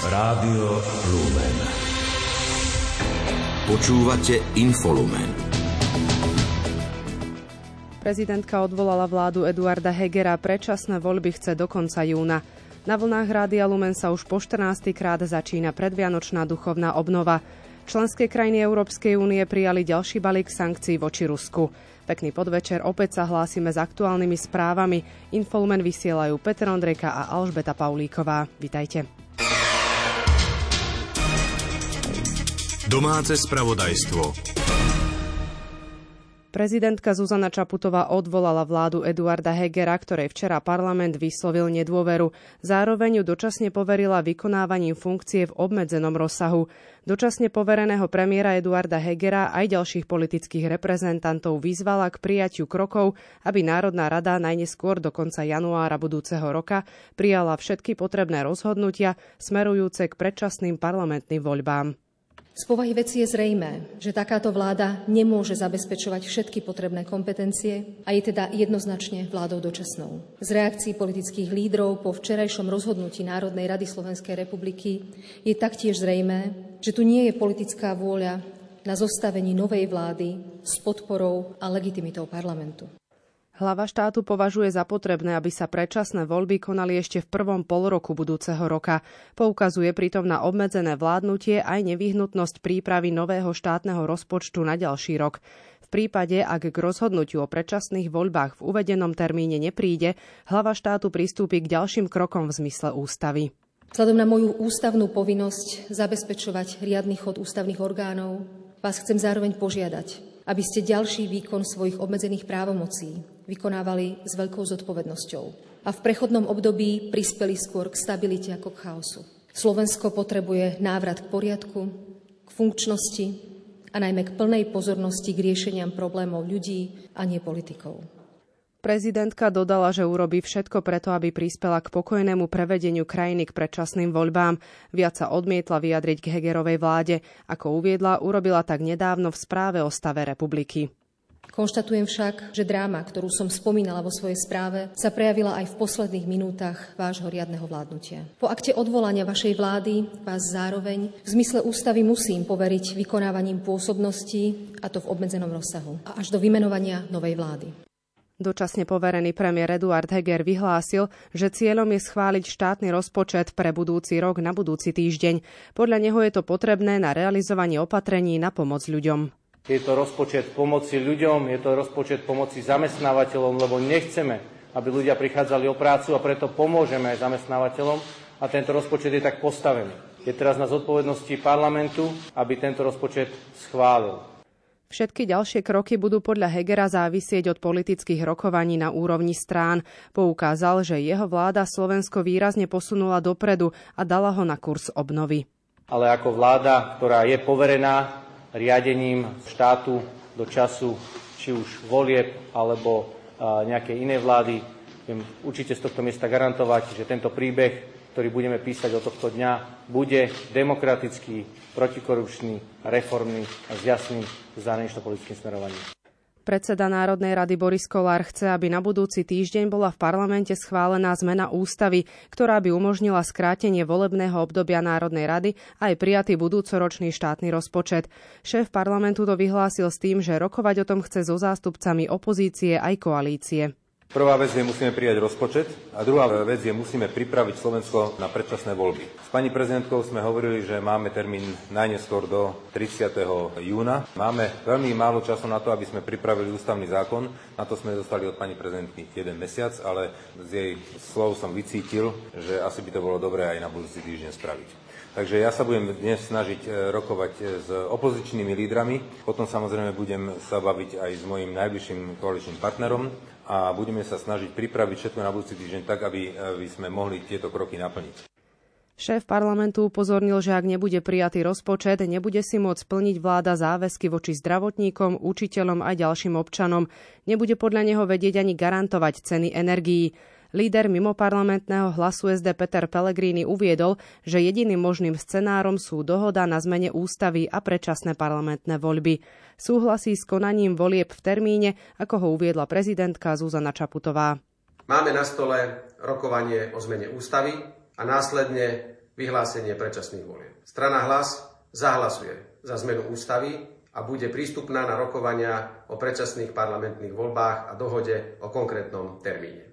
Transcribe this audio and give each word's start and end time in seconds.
Rádio 0.00 0.80
Lumen. 1.12 1.56
Počúvate 3.68 4.40
Infolumen. 4.56 5.28
Prezidentka 8.00 8.64
odvolala 8.64 9.04
vládu 9.04 9.44
Eduarda 9.44 9.92
Hegera. 9.92 10.40
Predčasné 10.40 11.04
voľby 11.04 11.36
chce 11.36 11.52
do 11.52 11.68
konca 11.68 12.00
júna. 12.00 12.40
Na 12.88 12.96
vlnách 12.96 13.28
Rádia 13.28 13.68
Lumen 13.68 13.92
sa 13.92 14.08
už 14.08 14.24
po 14.24 14.40
14. 14.40 14.88
krát 14.96 15.20
začína 15.20 15.76
predvianočná 15.76 16.48
duchovná 16.48 16.96
obnova. 16.96 17.44
Členské 17.84 18.24
krajiny 18.24 18.64
Európskej 18.64 19.20
únie 19.20 19.44
prijali 19.44 19.84
ďalší 19.84 20.16
balík 20.16 20.48
sankcií 20.48 20.96
voči 20.96 21.28
Rusku. 21.28 21.68
Pekný 22.08 22.32
podvečer, 22.32 22.80
opäť 22.88 23.20
sa 23.20 23.28
hlásime 23.28 23.68
s 23.68 23.76
aktuálnymi 23.76 24.36
správami. 24.48 25.04
Infolumen 25.36 25.84
vysielajú 25.84 26.40
Peter 26.40 26.72
Ondrejka 26.72 27.12
a 27.12 27.36
Alžbeta 27.36 27.76
Paulíková. 27.76 28.48
Vitajte. 28.56 29.28
Domáce 32.90 33.38
spravodajstvo. 33.38 34.34
Prezidentka 36.50 37.14
Zuzana 37.14 37.46
Čaputová 37.46 38.10
odvolala 38.10 38.66
vládu 38.66 39.06
Eduarda 39.06 39.54
Hegera, 39.54 39.94
ktorej 39.94 40.34
včera 40.34 40.58
parlament 40.58 41.14
vyslovil 41.14 41.70
nedôveru. 41.70 42.34
Zároveň 42.66 43.22
ju 43.22 43.30
dočasne 43.30 43.70
poverila 43.70 44.26
vykonávaním 44.26 44.98
funkcie 44.98 45.46
v 45.46 45.54
obmedzenom 45.54 46.18
rozsahu. 46.18 46.66
Dočasne 47.06 47.54
povereného 47.54 48.10
premiéra 48.10 48.58
Eduarda 48.58 48.98
Hegera 48.98 49.54
aj 49.54 49.70
ďalších 49.70 50.10
politických 50.10 50.66
reprezentantov 50.66 51.62
vyzvala 51.62 52.10
k 52.10 52.18
prijatiu 52.18 52.66
krokov, 52.66 53.14
aby 53.46 53.62
Národná 53.62 54.10
rada 54.10 54.42
najneskôr 54.42 54.98
do 54.98 55.14
konca 55.14 55.46
januára 55.46 55.94
budúceho 55.94 56.50
roka 56.50 56.82
prijala 57.14 57.54
všetky 57.54 57.94
potrebné 57.94 58.42
rozhodnutia 58.42 59.14
smerujúce 59.38 60.10
k 60.10 60.18
predčasným 60.18 60.74
parlamentným 60.74 61.38
voľbám. 61.38 62.09
Z 62.50 62.66
povahy 62.66 62.92
veci 62.92 63.22
je 63.22 63.30
zrejmé, 63.30 63.96
že 64.02 64.10
takáto 64.12 64.50
vláda 64.50 65.06
nemôže 65.06 65.54
zabezpečovať 65.54 66.26
všetky 66.26 66.58
potrebné 66.66 67.06
kompetencie 67.06 68.02
a 68.02 68.10
je 68.10 68.22
teda 68.26 68.50
jednoznačne 68.50 69.30
vládou 69.30 69.62
dočasnou. 69.62 70.20
Z 70.42 70.50
reakcií 70.50 70.92
politických 70.98 71.48
lídrov 71.54 72.02
po 72.02 72.10
včerajšom 72.10 72.66
rozhodnutí 72.66 73.22
Národnej 73.22 73.70
rady 73.70 73.86
Slovenskej 73.86 74.34
republiky 74.44 75.08
je 75.46 75.54
taktiež 75.54 76.02
zrejmé, 76.02 76.52
že 76.82 76.90
tu 76.90 77.06
nie 77.06 77.30
je 77.30 77.38
politická 77.38 77.94
vôľa 77.94 78.42
na 78.82 78.94
zostavení 78.98 79.54
novej 79.54 79.86
vlády 79.86 80.60
s 80.66 80.82
podporou 80.82 81.54
a 81.62 81.70
legitimitou 81.70 82.26
parlamentu. 82.26 82.90
Hlava 83.60 83.84
štátu 83.84 84.24
považuje 84.24 84.72
za 84.72 84.88
potrebné, 84.88 85.36
aby 85.36 85.52
sa 85.52 85.68
predčasné 85.68 86.24
voľby 86.24 86.64
konali 86.64 86.96
ešte 86.96 87.20
v 87.20 87.28
prvom 87.28 87.60
polroku 87.60 88.16
budúceho 88.16 88.64
roka. 88.64 89.04
Poukazuje 89.36 89.92
pritom 89.92 90.24
na 90.24 90.40
obmedzené 90.48 90.96
vládnutie 90.96 91.60
aj 91.60 91.84
nevyhnutnosť 91.92 92.64
prípravy 92.64 93.12
nového 93.12 93.52
štátneho 93.52 94.08
rozpočtu 94.08 94.64
na 94.64 94.80
ďalší 94.80 95.20
rok. 95.20 95.44
V 95.84 95.88
prípade, 95.92 96.40
ak 96.40 96.72
k 96.72 96.76
rozhodnutiu 96.80 97.44
o 97.44 97.50
predčasných 97.52 98.08
voľbách 98.08 98.56
v 98.56 98.64
uvedenom 98.64 99.12
termíne 99.12 99.60
nepríde, 99.60 100.16
hlava 100.48 100.72
štátu 100.72 101.12
pristúpi 101.12 101.60
k 101.60 101.68
ďalším 101.68 102.08
krokom 102.08 102.48
v 102.48 102.64
zmysle 102.64 102.96
ústavy. 102.96 103.52
Vzhľadom 103.92 104.16
na 104.16 104.24
moju 104.24 104.56
ústavnú 104.56 105.12
povinnosť 105.12 105.92
zabezpečovať 105.92 106.80
riadny 106.80 107.20
chod 107.20 107.36
ústavných 107.36 107.84
orgánov, 107.84 108.40
vás 108.80 108.96
chcem 109.04 109.20
zároveň 109.20 109.52
požiadať, 109.60 110.08
aby 110.48 110.62
ste 110.64 110.80
ďalší 110.80 111.28
výkon 111.28 111.60
svojich 111.60 112.00
obmedzených 112.00 112.48
právomocí 112.48 113.39
vykonávali 113.50 114.22
s 114.22 114.38
veľkou 114.38 114.62
zodpovednosťou 114.62 115.44
a 115.82 115.90
v 115.90 116.02
prechodnom 116.06 116.46
období 116.46 117.10
prispeli 117.10 117.58
skôr 117.58 117.90
k 117.90 117.98
stabilite 117.98 118.54
ako 118.54 118.70
k 118.70 118.80
chaosu. 118.86 119.20
Slovensko 119.50 120.14
potrebuje 120.14 120.78
návrat 120.78 121.26
k 121.26 121.30
poriadku, 121.32 121.90
k 122.46 122.50
funkčnosti 122.54 123.26
a 123.90 123.98
najmä 123.98 124.22
k 124.30 124.34
plnej 124.38 124.70
pozornosti 124.70 125.34
k 125.34 125.42
riešeniam 125.50 125.90
problémov 125.90 126.46
ľudí 126.46 127.10
a 127.18 127.26
nie 127.26 127.42
politikov. 127.42 128.06
Prezidentka 128.80 129.52
dodala, 129.52 129.92
že 129.92 130.08
urobí 130.08 130.40
všetko 130.40 130.80
preto, 130.80 131.12
aby 131.12 131.28
prispela 131.28 131.84
k 131.84 131.92
pokojnému 131.92 132.48
prevedeniu 132.48 133.04
krajiny 133.04 133.44
k 133.44 133.52
predčasným 133.52 134.08
voľbám. 134.08 134.56
Viac 134.96 135.20
sa 135.20 135.28
odmietla 135.36 135.84
vyjadriť 135.84 136.18
k 136.24 136.30
Hegerovej 136.32 136.80
vláde. 136.80 137.20
Ako 137.44 137.76
uviedla, 137.76 138.24
urobila 138.24 138.64
tak 138.64 138.80
nedávno 138.80 139.28
v 139.28 139.36
správe 139.36 139.84
o 139.84 139.92
stave 139.92 140.24
republiky. 140.24 140.88
Konštatujem 141.50 142.06
však, 142.06 142.54
že 142.54 142.62
dráma, 142.62 143.02
ktorú 143.02 143.26
som 143.26 143.50
spomínala 143.50 144.00
vo 144.00 144.14
svojej 144.14 144.38
správe, 144.38 144.86
sa 144.94 145.10
prejavila 145.10 145.58
aj 145.58 145.74
v 145.74 145.78
posledných 145.82 146.26
minútach 146.30 146.94
vášho 146.94 147.26
riadneho 147.26 147.66
vládnutia. 147.66 148.22
Po 148.38 148.46
akte 148.46 148.70
odvolania 148.70 149.26
vašej 149.26 149.58
vlády 149.58 150.06
vás 150.22 150.54
zároveň 150.54 151.10
v 151.10 151.28
zmysle 151.28 151.66
ústavy 151.66 152.06
musím 152.06 152.46
poveriť 152.46 152.94
vykonávaním 152.94 153.66
pôsobností, 153.66 154.78
a 154.78 154.86
to 154.86 155.02
v 155.02 155.10
obmedzenom 155.10 155.50
rozsahu, 155.50 155.98
a 156.06 156.22
až 156.22 156.30
do 156.30 156.38
vymenovania 156.38 157.04
novej 157.10 157.34
vlády. 157.34 157.68
Dočasne 158.40 158.88
poverený 158.88 159.36
premiér 159.36 159.76
Eduard 159.76 160.08
Heger 160.08 160.40
vyhlásil, 160.40 161.12
že 161.36 161.52
cieľom 161.52 161.92
je 161.92 162.00
schváliť 162.00 162.48
štátny 162.48 162.88
rozpočet 162.88 163.52
pre 163.52 163.68
budúci 163.68 164.16
rok 164.16 164.40
na 164.40 164.56
budúci 164.56 164.96
týždeň. 164.96 165.44
Podľa 165.76 165.98
neho 166.00 166.16
je 166.24 166.32
to 166.32 166.40
potrebné 166.40 166.96
na 166.96 167.12
realizovanie 167.12 167.76
opatrení 167.76 168.40
na 168.40 168.48
pomoc 168.48 168.88
ľuďom. 168.88 169.39
Je 169.70 169.78
to 169.78 169.94
rozpočet 169.94 170.50
pomoci 170.50 170.98
ľuďom, 170.98 171.46
je 171.46 171.58
to 171.62 171.78
rozpočet 171.78 172.26
pomoci 172.26 172.58
zamestnávateľom, 172.58 173.54
lebo 173.54 173.78
nechceme, 173.78 174.42
aby 174.74 174.88
ľudia 174.90 175.14
prichádzali 175.14 175.70
o 175.70 175.78
prácu 175.78 176.10
a 176.10 176.18
preto 176.18 176.50
pomôžeme 176.50 177.14
aj 177.14 177.22
zamestnávateľom 177.22 178.02
a 178.42 178.50
tento 178.50 178.74
rozpočet 178.74 179.14
je 179.14 179.22
tak 179.22 179.38
postavený. 179.38 179.94
Je 180.26 180.34
teraz 180.34 180.58
na 180.58 180.66
zodpovednosti 180.66 181.38
parlamentu, 181.38 182.10
aby 182.34 182.58
tento 182.58 182.82
rozpočet 182.82 183.30
schválil. 183.62 184.18
Všetky 184.90 185.22
ďalšie 185.22 185.62
kroky 185.62 185.94
budú 185.94 186.18
podľa 186.18 186.50
Hegera 186.50 186.90
závisieť 186.90 187.54
od 187.54 187.62
politických 187.62 188.26
rokovaní 188.26 188.74
na 188.74 188.90
úrovni 188.90 189.38
strán. 189.38 189.86
Poukázal, 190.10 190.82
že 190.82 190.98
jeho 190.98 191.30
vláda 191.30 191.62
Slovensko 191.62 192.26
výrazne 192.26 192.66
posunula 192.66 193.22
dopredu 193.22 193.70
a 193.94 194.02
dala 194.02 194.34
ho 194.34 194.42
na 194.42 194.58
kurz 194.58 194.90
obnovy. 194.90 195.46
Ale 195.86 196.10
ako 196.10 196.34
vláda, 196.34 196.98
ktorá 196.98 197.22
je 197.22 197.38
poverená 197.38 198.26
riadením 198.54 199.26
štátu 199.46 200.02
do 200.36 200.44
času 200.46 200.98
či 201.38 201.52
už 201.52 201.88
volieb 201.88 202.52
alebo 202.52 203.16
nejakej 203.40 203.96
inej 204.04 204.20
vlády, 204.20 204.60
viem 205.08 205.24
určite 205.42 205.72
z 205.72 205.80
tohto 205.80 206.04
miesta 206.04 206.28
garantovať, 206.28 206.92
že 206.92 207.08
tento 207.08 207.32
príbeh 207.32 208.00
ktorý 208.10 208.28
budeme 208.30 208.58
písať 208.58 208.90
od 208.98 209.06
tohto 209.06 209.30
dňa, 209.30 209.86
bude 209.86 210.30
demokratický, 210.50 211.46
protikorupčný, 211.78 212.58
reformný 212.82 213.46
a 213.70 213.72
s 213.78 213.82
jasným 213.86 214.26
zahranično-politickým 214.58 215.38
smerovaním. 215.38 215.99
Predseda 216.40 216.88
Národnej 216.88 217.36
rady 217.36 217.54
Boris 217.60 217.84
Kolár 217.84 218.24
chce, 218.24 218.48
aby 218.48 218.72
na 218.72 218.80
budúci 218.80 219.24
týždeň 219.24 219.68
bola 219.68 219.92
v 219.92 220.00
parlamente 220.00 220.56
schválená 220.56 221.12
zmena 221.16 221.52
ústavy, 221.52 222.08
ktorá 222.32 222.60
by 222.64 222.72
umožnila 222.72 223.20
skrátenie 223.20 223.84
volebného 223.84 224.36
obdobia 224.40 224.80
Národnej 224.80 225.28
rady 225.28 225.50
a 225.80 225.92
aj 225.92 226.00
prijatý 226.00 226.34
budúcoročný 226.36 227.12
štátny 227.12 227.52
rozpočet. 227.52 228.08
Šéf 228.40 228.68
parlamentu 228.68 229.24
to 229.28 229.36
vyhlásil 229.36 229.88
s 229.88 230.00
tým, 230.00 230.24
že 230.24 230.40
rokovať 230.40 230.84
o 230.84 230.88
tom 230.88 231.00
chce 231.00 231.28
so 231.28 231.36
zástupcami 231.36 232.08
opozície 232.08 232.80
aj 232.80 232.94
koalície. 233.00 233.79
Prvá 234.10 234.34
vec 234.34 234.50
je, 234.50 234.66
musíme 234.66 234.90
prijať 234.90 235.22
rozpočet 235.22 235.70
a 235.94 236.02
druhá 236.02 236.26
vec 236.42 236.66
je, 236.66 236.74
musíme 236.74 237.06
pripraviť 237.06 237.54
Slovensko 237.54 238.18
na 238.18 238.26
predčasné 238.26 238.74
voľby. 238.74 239.06
S 239.06 239.30
pani 239.30 239.54
prezidentkou 239.54 240.02
sme 240.02 240.18
hovorili, 240.18 240.66
že 240.66 240.82
máme 240.82 241.14
termín 241.14 241.46
najneskôr 241.70 242.26
do 242.26 242.58
30. 242.74 243.06
júna. 243.62 244.02
Máme 244.18 244.50
veľmi 244.66 244.90
málo 244.98 245.22
času 245.22 245.46
na 245.46 245.62
to, 245.62 245.70
aby 245.70 245.86
sme 245.86 246.02
pripravili 246.02 246.50
ústavný 246.50 246.90
zákon. 246.90 247.30
Na 247.54 247.62
to 247.62 247.78
sme 247.78 247.94
dostali 247.94 248.26
od 248.26 248.34
pani 248.34 248.58
prezidentky 248.58 249.06
jeden 249.14 249.38
mesiac, 249.38 249.78
ale 249.86 250.10
z 250.42 250.50
jej 250.58 250.70
slov 251.14 251.38
som 251.38 251.54
vycítil, 251.54 252.10
že 252.34 252.58
asi 252.58 252.82
by 252.82 252.90
to 252.90 252.98
bolo 252.98 253.22
dobré 253.22 253.46
aj 253.46 253.62
na 253.62 253.70
budúci 253.70 254.02
týždeň 254.02 254.34
spraviť. 254.34 254.89
Takže 255.10 255.42
ja 255.42 255.50
sa 255.50 255.66
budem 255.66 255.90
dnes 255.98 256.22
snažiť 256.22 256.70
e, 256.70 256.94
rokovať 256.94 257.32
e, 257.42 257.44
s 257.66 257.68
opozičnými 257.68 258.54
lídrami, 258.54 259.02
potom 259.26 259.42
samozrejme 259.42 259.90
budem 259.90 260.38
sa 260.46 260.62
baviť 260.62 261.02
aj 261.02 261.10
s 261.18 261.24
mojim 261.26 261.50
najbližším 261.50 262.22
koaličným 262.22 262.62
partnerom 262.62 263.10
a 263.50 263.74
budeme 263.74 264.06
sa 264.06 264.22
snažiť 264.22 264.54
pripraviť 264.54 264.96
všetko 265.02 265.18
na 265.18 265.34
budúci 265.34 265.58
týždeň 265.58 265.82
tak, 265.82 266.06
aby, 266.06 266.30
aby 266.38 266.66
sme 266.70 266.86
mohli 266.94 267.26
tieto 267.26 267.50
kroky 267.50 267.74
naplniť. 267.74 268.30
Šéf 269.00 269.24
parlamentu 269.26 269.88
upozornil, 269.88 270.44
že 270.44 270.52
ak 270.52 270.68
nebude 270.68 271.00
prijatý 271.00 271.40
rozpočet, 271.42 272.04
nebude 272.04 272.44
si 272.44 272.60
môcť 272.60 272.84
splniť 272.84 273.16
vláda 273.18 273.56
záväzky 273.56 274.12
voči 274.12 274.36
zdravotníkom, 274.36 275.24
učiteľom 275.24 275.80
a 275.80 275.96
ďalším 275.96 276.36
občanom. 276.36 276.86
Nebude 277.24 277.56
podľa 277.56 277.88
neho 277.88 278.04
vedieť 278.04 278.44
ani 278.44 278.52
garantovať 278.52 279.24
ceny 279.24 279.56
energií. 279.56 280.14
Líder 280.50 280.90
mimoparlamentného 280.90 281.94
hlasu 281.94 282.26
SD 282.34 282.58
Peter 282.58 282.90
Pellegrini 282.90 283.46
uviedol, 283.46 284.02
že 284.26 284.42
jediným 284.42 284.82
možným 284.82 285.14
scenárom 285.14 285.78
sú 285.78 286.02
dohoda 286.02 286.42
na 286.50 286.58
zmene 286.58 286.90
ústavy 286.90 287.46
a 287.46 287.62
predčasné 287.62 288.18
parlamentné 288.18 288.82
voľby. 288.82 289.22
Súhlasí 289.54 290.18
s 290.18 290.26
konaním 290.26 290.74
volieb 290.74 291.14
v 291.14 291.22
termíne, 291.22 291.70
ako 292.02 292.14
ho 292.18 292.28
uviedla 292.34 292.66
prezidentka 292.66 293.38
Zuzana 293.38 293.70
Čaputová. 293.70 294.42
Máme 294.90 295.14
na 295.14 295.22
stole 295.22 295.86
rokovanie 296.02 296.74
o 296.74 296.82
zmene 296.82 297.06
ústavy 297.14 297.54
a 297.94 298.02
následne 298.02 298.98
vyhlásenie 299.14 299.78
predčasných 299.78 300.26
volieb. 300.26 300.66
Strana 300.66 301.06
Hlas 301.06 301.46
zahlasuje 301.70 302.66
za 302.66 302.74
zmenu 302.82 303.06
ústavy 303.06 303.54
a 303.94 304.02
bude 304.02 304.26
prístupná 304.26 304.82
na 304.82 304.98
rokovania 304.98 305.86
o 305.86 305.94
predčasných 305.94 306.50
parlamentných 306.50 307.14
voľbách 307.14 307.70
a 307.70 307.72
dohode 307.78 308.42
o 308.42 308.50
konkrétnom 308.50 309.22
termíne. 309.22 309.69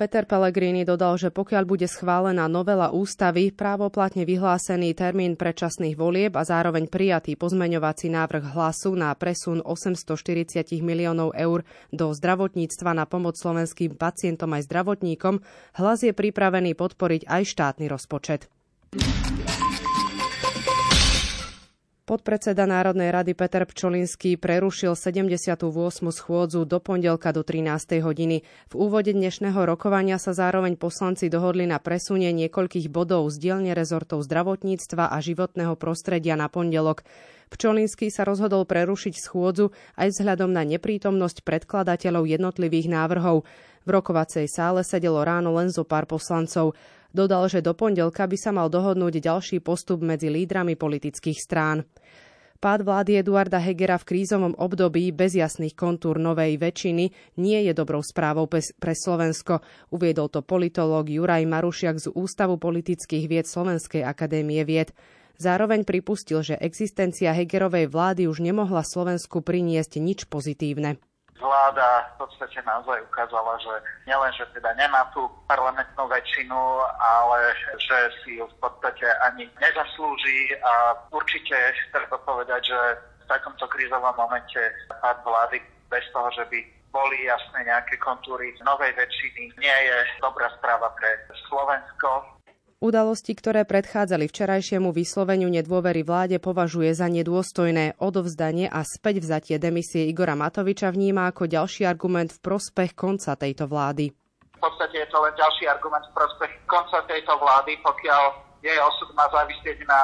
Peter 0.00 0.24
Pellegrini 0.24 0.88
dodal, 0.88 1.20
že 1.20 1.28
pokiaľ 1.28 1.68
bude 1.68 1.84
schválená 1.84 2.48
novela 2.48 2.88
ústavy, 2.88 3.52
právoplatne 3.52 4.24
vyhlásený 4.24 4.96
termín 4.96 5.36
predčasných 5.36 5.92
volieb 5.92 6.32
a 6.40 6.42
zároveň 6.48 6.88
prijatý 6.88 7.36
pozmeňovací 7.36 8.08
návrh 8.08 8.56
hlasu 8.56 8.96
na 8.96 9.12
presun 9.12 9.60
840 9.60 10.80
miliónov 10.80 11.36
eur 11.36 11.68
do 11.92 12.16
zdravotníctva 12.16 12.96
na 12.96 13.04
pomoc 13.04 13.36
slovenským 13.36 13.92
pacientom 14.00 14.48
aj 14.56 14.72
zdravotníkom, 14.72 15.44
hlas 15.76 16.00
je 16.00 16.16
pripravený 16.16 16.72
podporiť 16.80 17.28
aj 17.28 17.42
štátny 17.44 17.84
rozpočet. 17.92 18.48
Podpredseda 22.10 22.66
Národnej 22.66 23.14
rady 23.14 23.38
Peter 23.38 23.62
Pčolinský 23.62 24.34
prerušil 24.34 24.98
78. 24.98 25.62
schôdzu 26.10 26.66
do 26.66 26.82
pondelka 26.82 27.30
do 27.30 27.46
13. 27.46 28.02
hodiny. 28.02 28.42
V 28.66 28.74
úvode 28.74 29.14
dnešného 29.14 29.62
rokovania 29.62 30.18
sa 30.18 30.34
zároveň 30.34 30.74
poslanci 30.74 31.30
dohodli 31.30 31.70
na 31.70 31.78
presunie 31.78 32.34
niekoľkých 32.34 32.90
bodov 32.90 33.30
z 33.30 33.38
dielne 33.38 33.78
rezortov 33.78 34.26
zdravotníctva 34.26 35.06
a 35.06 35.22
životného 35.22 35.78
prostredia 35.78 36.34
na 36.34 36.50
pondelok. 36.50 37.06
Pčolinský 37.46 38.10
sa 38.10 38.26
rozhodol 38.26 38.66
prerušiť 38.66 39.14
schôdzu 39.14 39.70
aj 39.94 40.10
vzhľadom 40.10 40.50
na 40.50 40.66
neprítomnosť 40.66 41.46
predkladateľov 41.46 42.26
jednotlivých 42.26 42.90
návrhov. 42.90 43.46
V 43.86 43.88
rokovacej 43.88 44.50
sále 44.50 44.82
sedelo 44.82 45.22
ráno 45.22 45.54
len 45.54 45.70
zo 45.70 45.86
pár 45.86 46.10
poslancov. 46.10 46.74
Dodal, 47.10 47.50
že 47.50 47.58
do 47.58 47.74
pondelka 47.74 48.22
by 48.30 48.38
sa 48.38 48.54
mal 48.54 48.70
dohodnúť 48.70 49.18
ďalší 49.18 49.58
postup 49.58 49.98
medzi 49.98 50.30
lídrami 50.30 50.78
politických 50.78 51.38
strán. 51.42 51.82
Pád 52.60 52.84
vlády 52.84 53.24
Eduarda 53.24 53.56
Hegera 53.56 53.96
v 53.96 54.04
krízovom 54.14 54.52
období 54.52 55.10
bez 55.16 55.32
jasných 55.32 55.72
kontúr 55.72 56.20
novej 56.20 56.60
väčšiny 56.60 57.04
nie 57.40 57.58
je 57.64 57.72
dobrou 57.72 58.04
správou 58.04 58.46
pre 58.52 58.94
Slovensko, 58.94 59.64
uviedol 59.88 60.28
to 60.28 60.44
politológ 60.44 61.08
Juraj 61.08 61.48
Marušiak 61.48 61.96
z 61.96 62.12
Ústavu 62.12 62.60
politických 62.60 63.26
vied 63.32 63.48
Slovenskej 63.48 64.04
akadémie 64.04 64.60
vied. 64.68 64.92
Zároveň 65.40 65.88
pripustil, 65.88 66.44
že 66.44 66.60
existencia 66.60 67.32
Hegerovej 67.32 67.88
vlády 67.88 68.28
už 68.28 68.44
nemohla 68.44 68.84
Slovensku 68.84 69.40
priniesť 69.40 69.96
nič 69.96 70.28
pozitívne 70.28 71.00
vláda 71.40 72.06
v 72.14 72.24
podstate 72.24 72.60
naozaj 72.62 73.00
ukázala, 73.08 73.56
že 73.58 73.74
nielen, 74.06 74.32
že 74.36 74.44
teda 74.52 74.70
nemá 74.76 75.08
tú 75.16 75.26
parlamentnú 75.48 76.06
väčšinu, 76.06 76.60
ale 77.00 77.38
že 77.80 77.98
si 78.22 78.38
ju 78.38 78.44
v 78.46 78.56
podstate 78.60 79.08
ani 79.26 79.48
nezaslúži 79.58 80.54
a 80.60 80.94
určite 81.10 81.56
treba 81.90 82.20
povedať, 82.22 82.68
že 82.68 82.80
v 83.00 83.24
takomto 83.26 83.66
krízovom 83.66 84.14
momente 84.14 84.60
pád 84.88 85.18
vlády 85.24 85.58
bez 85.88 86.04
toho, 86.12 86.28
že 86.36 86.44
by 86.52 86.60
boli 86.90 87.26
jasné 87.26 87.64
nejaké 87.64 87.96
kontúry 88.02 88.50
novej 88.66 88.90
väčšiny, 88.98 89.54
nie 89.62 89.76
je 89.86 89.98
dobrá 90.18 90.50
správa 90.58 90.90
pre 90.98 91.10
Slovensko. 91.46 92.39
Udalosti, 92.80 93.36
ktoré 93.36 93.68
predchádzali 93.68 94.24
včerajšiemu 94.24 94.88
vysloveniu 94.96 95.52
nedôvery 95.52 96.00
vláde, 96.00 96.40
považuje 96.40 96.96
za 96.96 97.12
nedôstojné. 97.12 98.00
Odovzdanie 98.00 98.72
a 98.72 98.80
späť 98.88 99.20
vzatie 99.20 99.60
demisie 99.60 100.08
Igora 100.08 100.32
Matoviča 100.32 100.88
vníma 100.88 101.28
ako 101.28 101.44
ďalší 101.44 101.84
argument 101.84 102.32
v 102.32 102.40
prospech 102.40 102.96
konca 102.96 103.36
tejto 103.36 103.68
vlády. 103.68 104.08
V 104.56 104.58
podstate 104.64 104.96
je 104.96 105.08
to 105.12 105.20
len 105.20 105.36
ďalší 105.36 105.68
argument 105.68 106.08
v 106.08 106.24
prospech 106.24 106.52
konca 106.64 107.04
tejto 107.04 107.36
vlády, 107.36 107.76
pokiaľ 107.84 108.24
jej 108.64 108.80
osud 108.80 109.12
má 109.12 109.28
závisieť 109.28 109.84
na 109.84 110.00